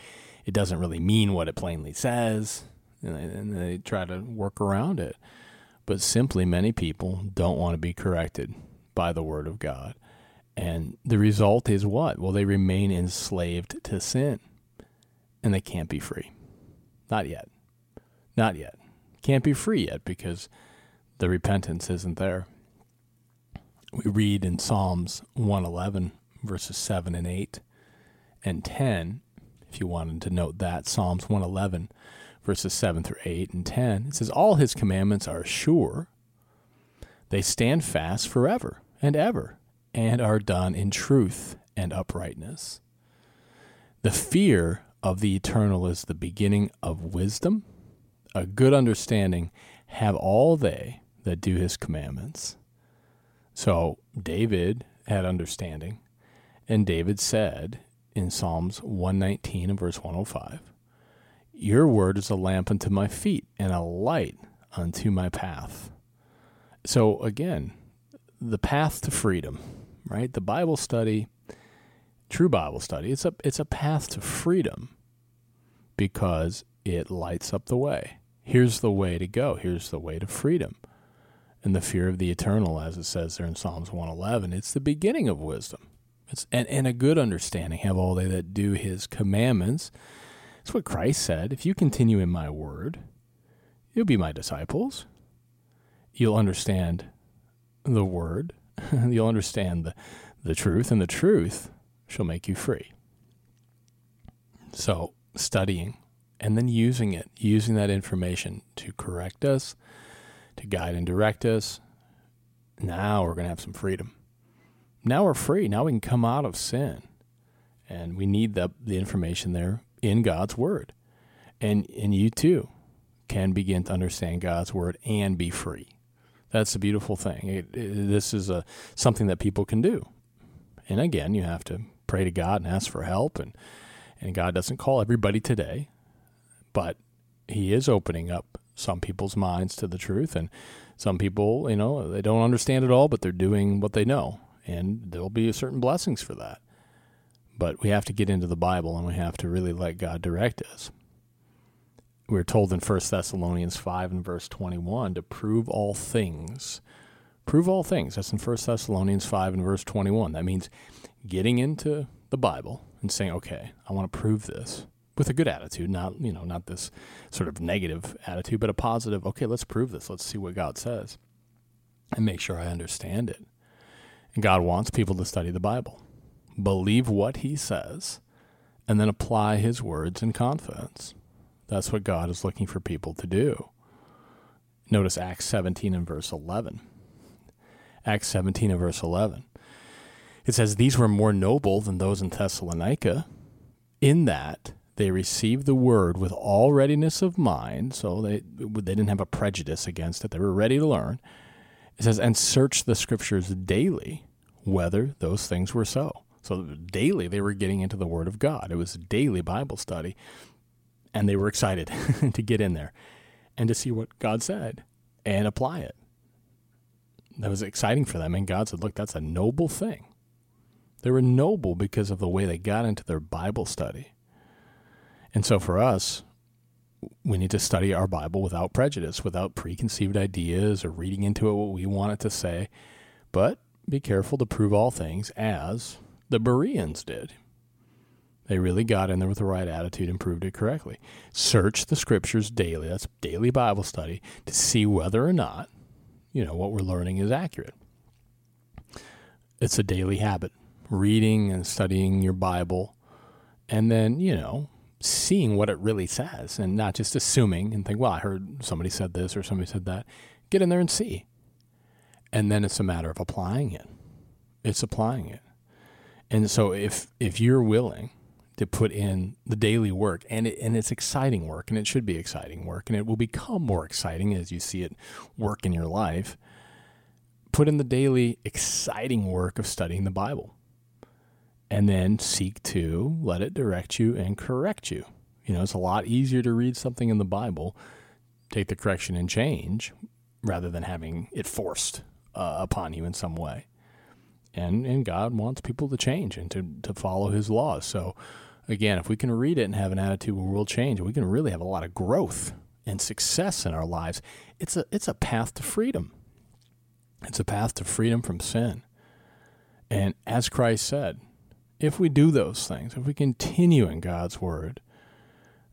it 0.45 0.54
doesn't 0.54 0.78
really 0.78 1.00
mean 1.00 1.33
what 1.33 1.49
it 1.49 1.54
plainly 1.54 1.92
says, 1.92 2.64
and 3.02 3.16
they, 3.16 3.23
and 3.23 3.57
they 3.57 3.78
try 3.78 4.04
to 4.04 4.21
work 4.21 4.61
around 4.61 5.00
it. 5.00 5.16
But 5.85 6.00
simply, 6.00 6.45
many 6.45 6.73
people 6.73 7.25
don't 7.35 7.59
want 7.59 7.75
to 7.75 7.78
be 7.78 7.92
corrected 7.92 8.54
by 8.95 9.12
the 9.12 9.23
Word 9.23 9.47
of 9.47 9.59
God. 9.59 9.95
And 10.57 10.97
the 11.04 11.19
result 11.19 11.69
is 11.69 11.87
what? 11.87 12.19
Well, 12.19 12.33
they 12.33 12.45
remain 12.45 12.92
enslaved 12.92 13.83
to 13.85 14.00
sin, 14.00 14.38
and 15.42 15.52
they 15.52 15.61
can't 15.61 15.88
be 15.88 15.99
free. 15.99 16.33
Not 17.11 17.26
yet. 17.28 17.49
Not 18.37 18.57
yet. 18.57 18.76
Can't 19.23 19.45
be 19.45 19.52
free 19.52 19.87
yet 19.87 20.04
because 20.04 20.49
the 21.19 21.28
repentance 21.28 21.90
isn't 21.90 22.19
there. 22.19 22.47
We 23.92 24.11
read 24.11 24.45
in 24.45 24.59
Psalms 24.59 25.23
111, 25.35 26.12
verses 26.43 26.77
7 26.77 27.15
and 27.15 27.27
8 27.27 27.61
and 28.45 28.65
10, 28.65 29.21
if 29.71 29.81
you 29.81 29.87
wanted 29.87 30.21
to 30.23 30.31
note 30.31 30.59
that, 30.59 30.87
Psalms 30.87 31.29
111, 31.29 31.91
verses 32.45 32.73
7 32.73 33.03
through 33.03 33.21
8 33.25 33.53
and 33.53 33.65
10, 33.65 34.07
it 34.09 34.15
says, 34.17 34.31
All 34.31 34.57
his 34.57 34.75
commandments 34.75 35.29
are 35.29 35.45
sure, 35.45 36.09
they 37.31 37.43
stand 37.43 37.85
fast 37.85 38.29
forever 38.29 38.83
and 39.01 39.17
ever, 39.17 39.59
and 39.95 40.21
are 40.21 40.39
done 40.39 40.75
in 40.75 40.91
truth 40.91 41.57
and 41.77 41.93
uprightness. 41.93 42.81
The 44.03 44.11
fear 44.11 44.83
of 45.03 45.21
the 45.21 45.35
eternal 45.35 45.87
is 45.87 46.03
the 46.03 46.15
beginning 46.15 46.71
of 46.83 47.15
wisdom. 47.15 47.65
A 48.35 48.47
good 48.47 48.75
understanding 48.75 49.51
have 49.87 50.15
all 50.15 50.57
they 50.57 51.03
that 51.25 51.41
do 51.41 51.57
his 51.57 51.77
commandments. 51.77 52.57
So 53.55 53.99
David 54.21 54.85
had 55.07 55.25
understanding, 55.25 56.01
and 56.69 56.87
David 56.87 57.19
said 57.21 57.81
in 58.14 58.31
Psalms 58.31 58.83
119 58.83 59.71
and 59.71 59.78
verse 59.78 59.99
105, 59.99 60.61
Your 61.52 61.87
word 61.87 62.19
is 62.19 62.31
a 62.31 62.37
lamp 62.37 62.71
unto 62.71 62.90
my 62.90 63.09
feet 63.09 63.47
and 63.59 63.73
a 63.73 63.81
light 63.81 64.38
unto 64.76 65.11
my 65.11 65.28
path. 65.28 65.90
So 66.85 67.21
again, 67.21 67.73
the 68.40 68.59
path 68.59 69.00
to 69.02 69.11
freedom, 69.11 69.59
right? 70.07 70.33
The 70.33 70.40
Bible 70.40 70.76
study, 70.76 71.28
true 72.28 72.49
Bible 72.49 72.81
study, 72.81 73.12
it's 73.12 73.25
a 73.25 73.35
it's 73.45 73.61
a 73.61 73.64
path 73.64 74.09
to 74.11 74.21
freedom 74.21 74.97
because 75.97 76.64
it 76.85 77.11
lights 77.11 77.52
up 77.54 77.66
the 77.66 77.76
way. 77.76 78.19
Here's 78.42 78.81
the 78.81 78.90
way 78.90 79.19
to 79.19 79.28
go. 79.28 79.54
Here's 79.54 79.90
the 79.90 80.00
way 80.00 80.19
to 80.19 80.26
freedom 80.26 80.75
and 81.62 81.76
the 81.76 81.81
fear 81.81 82.09
of 82.09 82.19
the 82.19 82.31
eternal, 82.31 82.81
as 82.81 82.99
it 82.99 83.04
says 83.04 83.37
there 83.37 83.47
in 83.47 83.54
Psalms 83.54 83.92
111. 83.92 84.52
It's 84.52 84.73
the 84.73 84.81
beginning 84.81 85.28
of 85.28 85.40
wisdom. 85.40 85.87
And, 86.51 86.67
and 86.69 86.87
a 86.87 86.93
good 86.93 87.19
understanding 87.19 87.81
have 87.81 87.97
all 87.97 88.15
they 88.15 88.27
that 88.27 88.55
do 88.55 88.73
his 88.73 89.07
commandments. 89.07 89.91
It's 90.61 90.73
what 90.73 90.85
Christ 90.85 91.23
said. 91.23 91.53
If 91.53 91.67
you 91.67 91.75
continue 91.75 92.19
in 92.19 92.31
my 92.31 92.49
word, 92.49 93.01
you'll 93.93 94.04
be 94.04 94.17
my 94.17 94.33
disciples. 94.33 95.06
You'll 96.13 96.37
understand 96.37 97.06
the 97.85 98.04
word. 98.04 98.52
you'll 99.09 99.28
understand 99.28 99.85
the, 99.85 99.95
the 100.45 100.54
truth, 100.54 100.91
and 100.91 101.00
the 101.00 101.06
truth 101.06 101.71
shall 102.06 102.25
make 102.25 102.49
you 102.49 102.54
free. 102.54 102.93
So, 104.73 105.15
studying 105.35 105.99
and 106.43 106.56
then 106.56 106.69
using 106.69 107.13
it, 107.13 107.30
using 107.37 107.75
that 107.76 107.91
information 107.91 108.63
to 108.76 108.93
correct 108.95 109.45
us, 109.45 109.76
to 110.56 110.67
guide 110.67 110.95
and 110.95 111.06
direct 111.06 111.45
us. 111.45 111.80
Now 112.80 113.23
we're 113.23 113.35
going 113.35 113.45
to 113.45 113.50
have 113.50 113.61
some 113.61 113.73
freedom. 113.73 114.15
Now 115.04 115.25
we're 115.25 115.34
free. 115.34 115.69
Now 115.69 115.84
we 115.84 115.93
can 115.93 116.00
come 116.00 116.25
out 116.25 116.45
of 116.45 116.56
sin. 116.56 117.02
And 117.88 118.17
we 118.17 118.26
need 118.26 118.54
the, 118.54 118.71
the 118.82 118.97
information 118.97 119.52
there 119.52 119.82
in 120.00 120.23
God's 120.23 120.56
Word. 120.56 120.93
And, 121.60 121.88
and 121.91 122.15
you 122.15 122.30
too 122.30 122.69
can 123.28 123.52
begin 123.52 123.84
to 123.84 123.93
understand 123.93 124.41
God's 124.41 124.73
Word 124.73 124.99
and 125.04 125.36
be 125.36 125.50
free. 125.50 125.88
That's 126.50 126.75
a 126.75 126.78
beautiful 126.78 127.17
thing. 127.17 127.49
It, 127.49 127.67
it, 127.75 128.08
this 128.08 128.34
is 128.34 128.50
a, 128.50 128.65
something 128.95 129.26
that 129.26 129.38
people 129.38 129.65
can 129.65 129.80
do. 129.80 130.08
And 130.88 131.00
again, 131.00 131.34
you 131.34 131.43
have 131.43 131.65
to 131.65 131.80
pray 132.06 132.25
to 132.25 132.30
God 132.30 132.62
and 132.62 132.73
ask 132.73 132.91
for 132.91 133.04
help. 133.04 133.38
And, 133.38 133.56
and 134.21 134.34
God 134.34 134.54
doesn't 134.54 134.76
call 134.76 135.00
everybody 135.00 135.41
today, 135.41 135.88
but 136.73 136.97
He 137.49 137.73
is 137.73 137.88
opening 137.88 138.30
up 138.30 138.58
some 138.75 139.00
people's 139.00 139.36
minds 139.36 139.76
to 139.76 139.86
the 139.86 139.99
truth 139.99 140.34
and 140.34 140.49
some 140.97 141.19
people 141.19 141.69
you 141.69 141.76
know 141.76 142.08
they 142.08 142.23
don't 142.23 142.43
understand 142.43 142.84
it 142.84 142.91
all 142.91 143.06
but 143.06 143.21
they're 143.21 143.30
doing 143.30 143.80
what 143.80 143.93
they 143.93 144.04
know 144.04 144.41
and 144.67 145.01
there'll 145.07 145.31
be 145.31 145.51
certain 145.53 145.81
blessings 145.81 146.23
for 146.23 146.35
that 146.35 146.59
but 147.57 147.83
we 147.83 147.89
have 147.89 148.05
to 148.05 148.13
get 148.13 148.31
into 148.31 148.47
the 148.47 148.57
bible 148.57 148.97
and 148.97 149.07
we 149.07 149.15
have 149.15 149.37
to 149.37 149.49
really 149.49 149.73
let 149.73 149.99
god 149.99 150.23
direct 150.23 150.63
us 150.73 150.91
we're 152.29 152.45
told 152.45 152.73
in 152.73 152.81
1 152.81 153.01
thessalonians 153.11 153.77
5 153.77 154.13
and 154.13 154.25
verse 154.25 154.49
21 154.49 155.15
to 155.15 155.23
prove 155.23 155.69
all 155.69 155.95
things 155.95 156.81
prove 157.45 157.69
all 157.69 157.83
things 157.83 158.15
that's 158.15 158.33
in 158.33 158.39
1 158.39 158.57
thessalonians 158.65 159.27
5 159.27 159.55
and 159.55 159.63
verse 159.63 159.85
21 159.85 160.33
that 160.33 160.45
means 160.45 160.71
getting 161.27 161.59
into 161.59 162.07
the 162.31 162.39
bible 162.39 162.85
and 163.01 163.11
saying 163.11 163.33
okay 163.33 163.73
i 163.89 163.93
want 163.93 164.11
to 164.11 164.19
prove 164.19 164.47
this 164.47 164.87
with 165.17 165.29
a 165.29 165.35
good 165.35 165.49
attitude, 165.49 165.91
not 165.91 166.21
you 166.21 166.33
know, 166.33 166.45
not 166.45 166.67
this 166.67 166.91
sort 167.31 167.49
of 167.49 167.61
negative 167.61 168.17
attitude, 168.27 168.61
but 168.61 168.71
a 168.71 168.75
positive. 168.75 169.27
Okay, 169.27 169.47
let's 169.47 169.65
prove 169.65 169.91
this. 169.91 170.09
Let's 170.09 170.25
see 170.25 170.39
what 170.39 170.55
God 170.55 170.79
says, 170.79 171.19
and 172.15 172.25
make 172.25 172.41
sure 172.41 172.59
I 172.59 172.67
understand 172.67 173.31
it. 173.31 173.47
And 174.34 174.42
God 174.42 174.62
wants 174.62 174.90
people 174.90 175.14
to 175.16 175.25
study 175.25 175.50
the 175.50 175.60
Bible, 175.60 176.00
believe 176.60 177.08
what 177.08 177.38
He 177.38 177.56
says, 177.56 178.21
and 178.88 179.00
then 179.00 179.08
apply 179.08 179.56
His 179.56 179.82
words 179.82 180.23
in 180.23 180.32
confidence. 180.32 181.14
That's 181.68 181.92
what 181.92 182.04
God 182.04 182.30
is 182.30 182.45
looking 182.45 182.66
for 182.66 182.80
people 182.80 183.14
to 183.14 183.26
do. 183.26 183.71
Notice 184.90 185.16
Acts 185.16 185.47
17 185.47 185.95
and 185.95 186.06
verse 186.06 186.32
11. 186.32 186.80
Acts 188.04 188.28
17 188.28 188.71
and 188.71 188.80
verse 188.80 189.02
11. 189.02 189.45
It 190.45 190.54
says, 190.54 190.76
These 190.76 190.99
were 190.99 191.08
more 191.08 191.32
noble 191.32 191.80
than 191.80 191.99
those 191.99 192.21
in 192.21 192.28
Thessalonica, 192.28 193.26
in 194.00 194.25
that 194.25 194.73
they 194.97 195.10
received 195.10 195.66
the 195.66 195.75
word 195.75 196.18
with 196.18 196.32
all 196.32 196.73
readiness 196.73 197.23
of 197.23 197.38
mind, 197.38 197.95
so 197.95 198.21
they 198.21 198.42
they 198.58 198.95
didn't 198.95 199.08
have 199.08 199.21
a 199.21 199.26
prejudice 199.26 199.86
against 199.86 200.25
it. 200.25 200.30
They 200.30 200.38
were 200.38 200.52
ready 200.52 200.78
to 200.78 200.86
learn. 200.86 201.18
It 201.99 202.05
says, 202.05 202.19
and 202.19 202.37
search 202.37 202.85
the 202.85 202.95
scriptures 202.95 203.49
daily 203.49 204.25
whether 204.65 205.15
those 205.19 205.47
things 205.47 205.75
were 205.75 205.85
so. 205.85 206.23
So 206.43 206.63
daily 206.63 207.28
they 207.28 207.41
were 207.41 207.52
getting 207.52 207.81
into 207.81 207.97
the 207.97 208.07
Word 208.07 208.26
of 208.26 208.39
God. 208.39 208.69
It 208.71 208.76
was 208.76 208.95
daily 208.95 209.43
Bible 209.43 209.76
study, 209.76 210.17
and 211.15 211.28
they 211.28 211.37
were 211.37 211.49
excited 211.49 211.91
to 212.35 212.43
get 212.43 212.61
in 212.61 212.75
there 212.75 212.93
and 213.57 213.69
to 213.69 213.75
see 213.75 213.91
what 213.91 214.19
God 214.19 214.43
said 214.43 214.83
and 215.25 215.47
apply 215.47 215.81
it. 215.81 215.95
That 217.39 217.50
was 217.50 217.63
exciting 217.63 218.05
for 218.05 218.19
them, 218.19 218.35
and 218.35 218.47
God 218.47 218.69
said, 218.69 218.83
"Look, 218.83 218.95
that's 218.95 219.15
a 219.15 219.21
noble 219.21 219.69
thing." 219.69 220.07
They 221.02 221.11
were 221.11 221.23
noble 221.23 221.75
because 221.75 222.11
of 222.11 222.19
the 222.19 222.28
way 222.28 222.45
they 222.45 222.59
got 222.59 222.85
into 222.85 223.05
their 223.05 223.21
Bible 223.21 223.67
study. 223.67 224.13
And 225.35 225.45
so 225.45 225.59
for 225.59 225.78
us, 225.78 226.23
we 227.25 227.38
need 227.38 227.50
to 227.50 227.58
study 227.58 227.93
our 227.93 228.06
Bible 228.06 228.43
without 228.43 228.73
prejudice, 228.73 229.25
without 229.25 229.54
preconceived 229.54 230.17
ideas 230.17 230.84
or 230.84 230.91
reading 230.91 231.23
into 231.23 231.49
it 231.49 231.54
what 231.54 231.73
we 231.73 231.86
want 231.86 232.12
it 232.12 232.19
to 232.21 232.30
say, 232.30 232.69
but 233.32 233.58
be 233.88 234.00
careful 234.00 234.38
to 234.38 234.47
prove 234.47 234.73
all 234.73 234.91
things 234.91 235.30
as 235.30 235.99
the 236.28 236.38
Bereans 236.38 237.04
did. 237.04 237.32
They 238.47 238.58
really 238.58 238.84
got 238.84 239.10
in 239.10 239.19
there 239.19 239.28
with 239.28 239.38
the 239.38 239.45
right 239.45 239.69
attitude 239.69 240.08
and 240.08 240.21
proved 240.21 240.45
it 240.45 240.54
correctly. 240.54 240.99
Search 241.32 241.86
the 241.86 241.97
scriptures 241.97 242.50
daily, 242.50 242.88
that's 242.88 243.08
daily 243.21 243.50
Bible 243.50 243.82
study, 243.82 244.21
to 244.47 244.54
see 244.54 244.84
whether 244.84 245.26
or 245.26 245.32
not, 245.32 245.69
you 246.32 246.45
know, 246.45 246.54
what 246.54 246.73
we're 246.73 246.80
learning 246.80 247.19
is 247.19 247.30
accurate. 247.30 247.75
It's 249.60 249.78
a 249.78 249.84
daily 249.84 250.17
habit, 250.17 250.52
reading 250.91 251.52
and 251.52 251.67
studying 251.67 252.21
your 252.21 252.32
Bible, 252.32 252.97
and 253.69 253.91
then, 253.91 254.19
you 254.19 254.34
know, 254.34 254.69
seeing 255.04 255.56
what 255.56 255.71
it 255.71 255.78
really 255.78 256.06
says 256.06 256.58
and 256.58 256.76
not 256.76 256.95
just 256.95 257.17
assuming 257.17 257.75
and 257.75 257.84
think, 257.84 257.99
well, 257.99 258.12
I 258.12 258.21
heard 258.21 258.65
somebody 258.65 258.91
said 258.91 259.15
this 259.15 259.36
or 259.36 259.43
somebody 259.43 259.71
said 259.71 259.84
that. 259.86 260.06
Get 260.50 260.62
in 260.62 260.69
there 260.69 260.80
and 260.80 260.91
see. 260.91 261.26
And 262.32 262.50
then 262.50 262.65
it's 262.65 262.80
a 262.80 262.84
matter 262.84 263.10
of 263.10 263.21
applying 263.21 263.73
it. 263.73 263.88
It's 264.65 264.82
applying 264.82 265.28
it. 265.28 265.41
And 266.30 266.50
so 266.50 266.73
if 266.73 267.08
if 267.21 267.41
you're 267.41 267.62
willing 267.62 268.10
to 268.56 268.67
put 268.67 268.93
in 268.93 269.36
the 269.47 269.56
daily 269.56 269.93
work, 269.93 270.25
and 270.30 270.47
it, 270.47 270.58
and 270.60 270.76
it's 270.76 270.91
exciting 270.91 271.47
work, 271.47 271.71
and 271.71 271.78
it 271.78 271.86
should 271.86 272.06
be 272.06 272.17
exciting 272.17 272.65
work, 272.65 272.88
and 272.88 272.97
it 272.97 273.06
will 273.06 273.17
become 273.17 273.62
more 273.62 273.84
exciting 273.84 274.34
as 274.34 274.52
you 274.52 274.60
see 274.60 274.82
it 274.82 274.95
work 275.36 275.65
in 275.67 275.73
your 275.73 275.86
life. 275.86 276.36
Put 277.50 277.69
in 277.69 277.76
the 277.76 277.84
daily 277.84 278.38
exciting 278.45 279.26
work 279.26 279.58
of 279.58 279.67
studying 279.67 280.04
the 280.04 280.10
Bible, 280.10 280.54
and 281.73 281.89
then 281.89 282.19
seek 282.19 282.63
to 282.63 283.19
let 283.23 283.41
it 283.41 283.54
direct 283.54 283.99
you 283.99 284.17
and 284.17 284.37
correct 284.37 284.91
you. 284.91 285.04
You 285.45 285.54
know, 285.54 285.63
it's 285.63 285.73
a 285.73 285.78
lot 285.78 286.06
easier 286.06 286.43
to 286.43 286.52
read 286.52 286.76
something 286.76 287.08
in 287.08 287.19
the 287.19 287.25
Bible, 287.25 287.76
take 288.50 288.69
the 288.69 288.76
correction 288.76 289.17
and 289.17 289.28
change, 289.28 289.93
rather 290.43 290.71
than 290.71 290.85
having 290.85 291.28
it 291.32 291.47
forced 291.47 292.02
uh, 292.35 292.56
upon 292.58 292.95
you 292.95 293.04
in 293.04 293.15
some 293.15 293.35
way 293.35 293.67
and 294.54 294.87
and 294.87 295.04
God 295.04 295.35
wants 295.35 295.61
people 295.61 295.89
to 295.89 295.97
change 295.97 296.37
and 296.37 296.50
to 296.50 296.67
to 296.82 296.95
follow 296.95 297.30
His 297.30 297.50
laws. 297.50 297.85
So 297.85 298.15
again, 298.69 298.99
if 298.99 299.08
we 299.08 299.17
can 299.17 299.30
read 299.30 299.58
it 299.58 299.65
and 299.65 299.75
have 299.75 299.93
an 299.93 299.99
attitude 299.99 300.35
where 300.35 300.47
we'll 300.47 300.65
change, 300.65 301.00
we 301.00 301.13
can 301.13 301.25
really 301.25 301.50
have 301.50 301.61
a 301.61 301.65
lot 301.65 301.85
of 301.85 301.95
growth 301.95 302.52
and 302.85 303.00
success 303.00 303.65
in 303.65 303.75
our 303.75 303.87
lives. 303.87 304.21
It's 304.58 304.76
a 304.76 304.85
it's 304.91 305.08
a 305.08 305.15
path 305.15 305.54
to 305.54 305.63
freedom. 305.63 306.13
It's 307.25 307.41
a 307.41 307.45
path 307.45 307.75
to 307.75 307.85
freedom 307.85 308.21
from 308.23 308.41
sin. 308.41 308.82
And 309.89 310.15
as 310.26 310.49
Christ 310.49 310.87
said, 310.87 311.21
if 311.82 311.99
we 311.99 312.08
do 312.08 312.30
those 312.30 312.66
things, 312.66 312.95
if 312.97 313.04
we 313.04 313.12
continue 313.12 313.88
in 313.88 314.00
God's 314.00 314.40
word, 314.40 314.80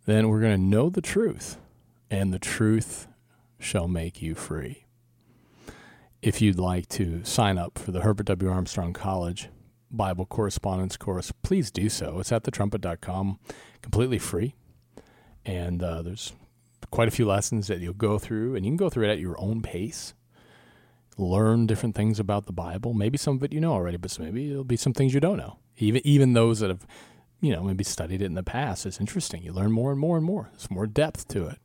then 0.06 0.28
we're 0.28 0.42
going 0.42 0.60
to 0.60 0.62
know 0.62 0.90
the 0.90 1.02
truth, 1.02 1.58
and 2.10 2.34
the 2.34 2.40
truth 2.40 3.08
shall 3.60 3.88
make 3.88 4.22
you 4.22 4.36
free 4.36 4.86
if 6.22 6.42
you'd 6.42 6.60
like 6.60 6.88
to 6.90 7.24
sign 7.24 7.58
up 7.58 7.78
for 7.78 7.92
the 7.92 8.02
Herbert 8.02 8.26
W. 8.26 8.52
Armstrong 8.52 8.94
College 8.94 9.50
Bible 9.92 10.26
Correspondence 10.26 10.98
Course, 10.98 11.32
please 11.42 11.72
do 11.72 11.90
so. 11.90 12.20
It's 12.20 12.32
at 12.32 12.44
thetrumpet.com, 12.44 13.40
completely 13.82 14.20
free. 14.20 14.54
And 15.46 15.82
uh, 15.82 16.02
there's 16.02 16.34
quite 16.92 17.08
a 17.08 17.12
few 17.12 17.26
lessons 17.26 17.68
that 17.68 17.80
you'll 17.80 17.94
go 17.94 18.20
through, 18.20 18.56
and 18.56 18.66
you 18.66 18.72
can 18.72 18.78
go 18.78 18.90
through 18.90 19.06
it 19.06 19.12
at 19.12 19.20
your 19.20 19.40
own 19.40 19.62
pace. 19.62 20.14
Learn 21.18 21.66
different 21.66 21.96
things 21.96 22.20
about 22.20 22.46
the 22.46 22.54
Bible. 22.54 22.94
Maybe 22.94 23.18
some 23.18 23.38
of 23.38 23.44
it 23.44 23.54
you 23.54 23.60
know 23.60 23.74
already, 23.74 23.98
but 23.98 24.18
maybe 24.20 24.50
there'll 24.50 24.64
be 24.64 24.78
some 24.78 24.94
things 24.94 25.14
you 25.14 25.20
don't 25.20 25.38
know. 25.38 25.58
Even 25.80 26.02
even 26.06 26.34
those 26.34 26.60
that 26.60 26.70
have, 26.70 26.86
you 27.42 27.54
know, 27.54 27.64
maybe 27.64 27.84
studied 27.84 28.22
it 28.22 28.26
in 28.26 28.36
the 28.36 28.44
past. 28.44 28.86
It's 28.86 29.00
interesting. 29.00 29.44
You 29.44 29.54
learn 29.54 29.72
more 29.72 29.92
and 29.92 30.00
more 30.00 30.18
and 30.18 30.26
more. 30.26 30.50
There's 30.52 30.70
more 30.70 30.88
depth 30.88 31.28
to 31.30 31.48
it. 31.48 31.60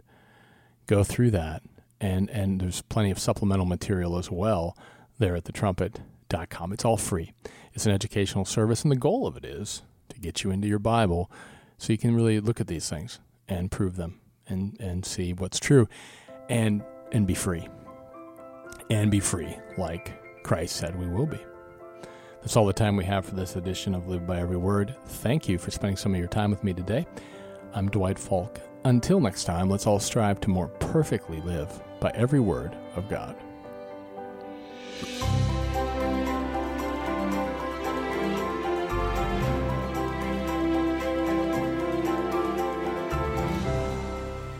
Go 0.86 1.04
through 1.04 1.30
that 1.32 1.62
and 2.00 2.28
and 2.30 2.60
there's 2.60 2.82
plenty 2.82 3.10
of 3.10 3.18
supplemental 3.18 3.66
material 3.66 4.18
as 4.18 4.30
well 4.30 4.76
there 5.18 5.36
at 5.36 5.44
thetrumpet.com. 5.44 6.72
It's 6.72 6.84
all 6.84 6.96
free. 6.96 7.32
It's 7.72 7.86
an 7.86 7.92
educational 7.92 8.44
service, 8.44 8.82
and 8.82 8.92
the 8.92 8.96
goal 8.96 9.26
of 9.26 9.36
it 9.36 9.44
is 9.44 9.82
to 10.10 10.18
get 10.20 10.44
you 10.44 10.50
into 10.50 10.68
your 10.68 10.78
Bible 10.78 11.30
so 11.78 11.92
you 11.92 11.98
can 11.98 12.14
really 12.14 12.40
look 12.40 12.60
at 12.60 12.66
these 12.66 12.88
things 12.88 13.20
and 13.48 13.70
prove 13.70 13.96
them 13.96 14.20
and 14.46 14.76
and 14.80 15.04
see 15.04 15.32
what's 15.32 15.58
true 15.58 15.88
and 16.48 16.84
and 17.12 17.26
be 17.26 17.34
free. 17.34 17.68
And 18.90 19.10
be 19.10 19.20
free 19.20 19.56
like 19.78 20.42
Christ 20.42 20.76
said 20.76 20.98
we 20.98 21.08
will 21.08 21.26
be. 21.26 21.40
That's 22.44 22.58
all 22.58 22.66
the 22.66 22.74
time 22.74 22.94
we 22.94 23.06
have 23.06 23.24
for 23.24 23.34
this 23.34 23.56
edition 23.56 23.94
of 23.94 24.06
Live 24.06 24.26
by 24.26 24.38
Every 24.38 24.58
Word. 24.58 24.94
Thank 25.06 25.48
you 25.48 25.56
for 25.56 25.70
spending 25.70 25.96
some 25.96 26.12
of 26.12 26.18
your 26.18 26.28
time 26.28 26.50
with 26.50 26.62
me 26.62 26.74
today. 26.74 27.06
I'm 27.72 27.88
Dwight 27.88 28.18
Falk. 28.18 28.60
Until 28.84 29.18
next 29.18 29.44
time, 29.44 29.70
let's 29.70 29.86
all 29.86 29.98
strive 29.98 30.40
to 30.40 30.50
more 30.50 30.68
perfectly 30.68 31.40
live 31.40 31.82
by 32.00 32.10
every 32.14 32.40
word 32.40 32.76
of 32.96 33.08
God. 33.08 33.34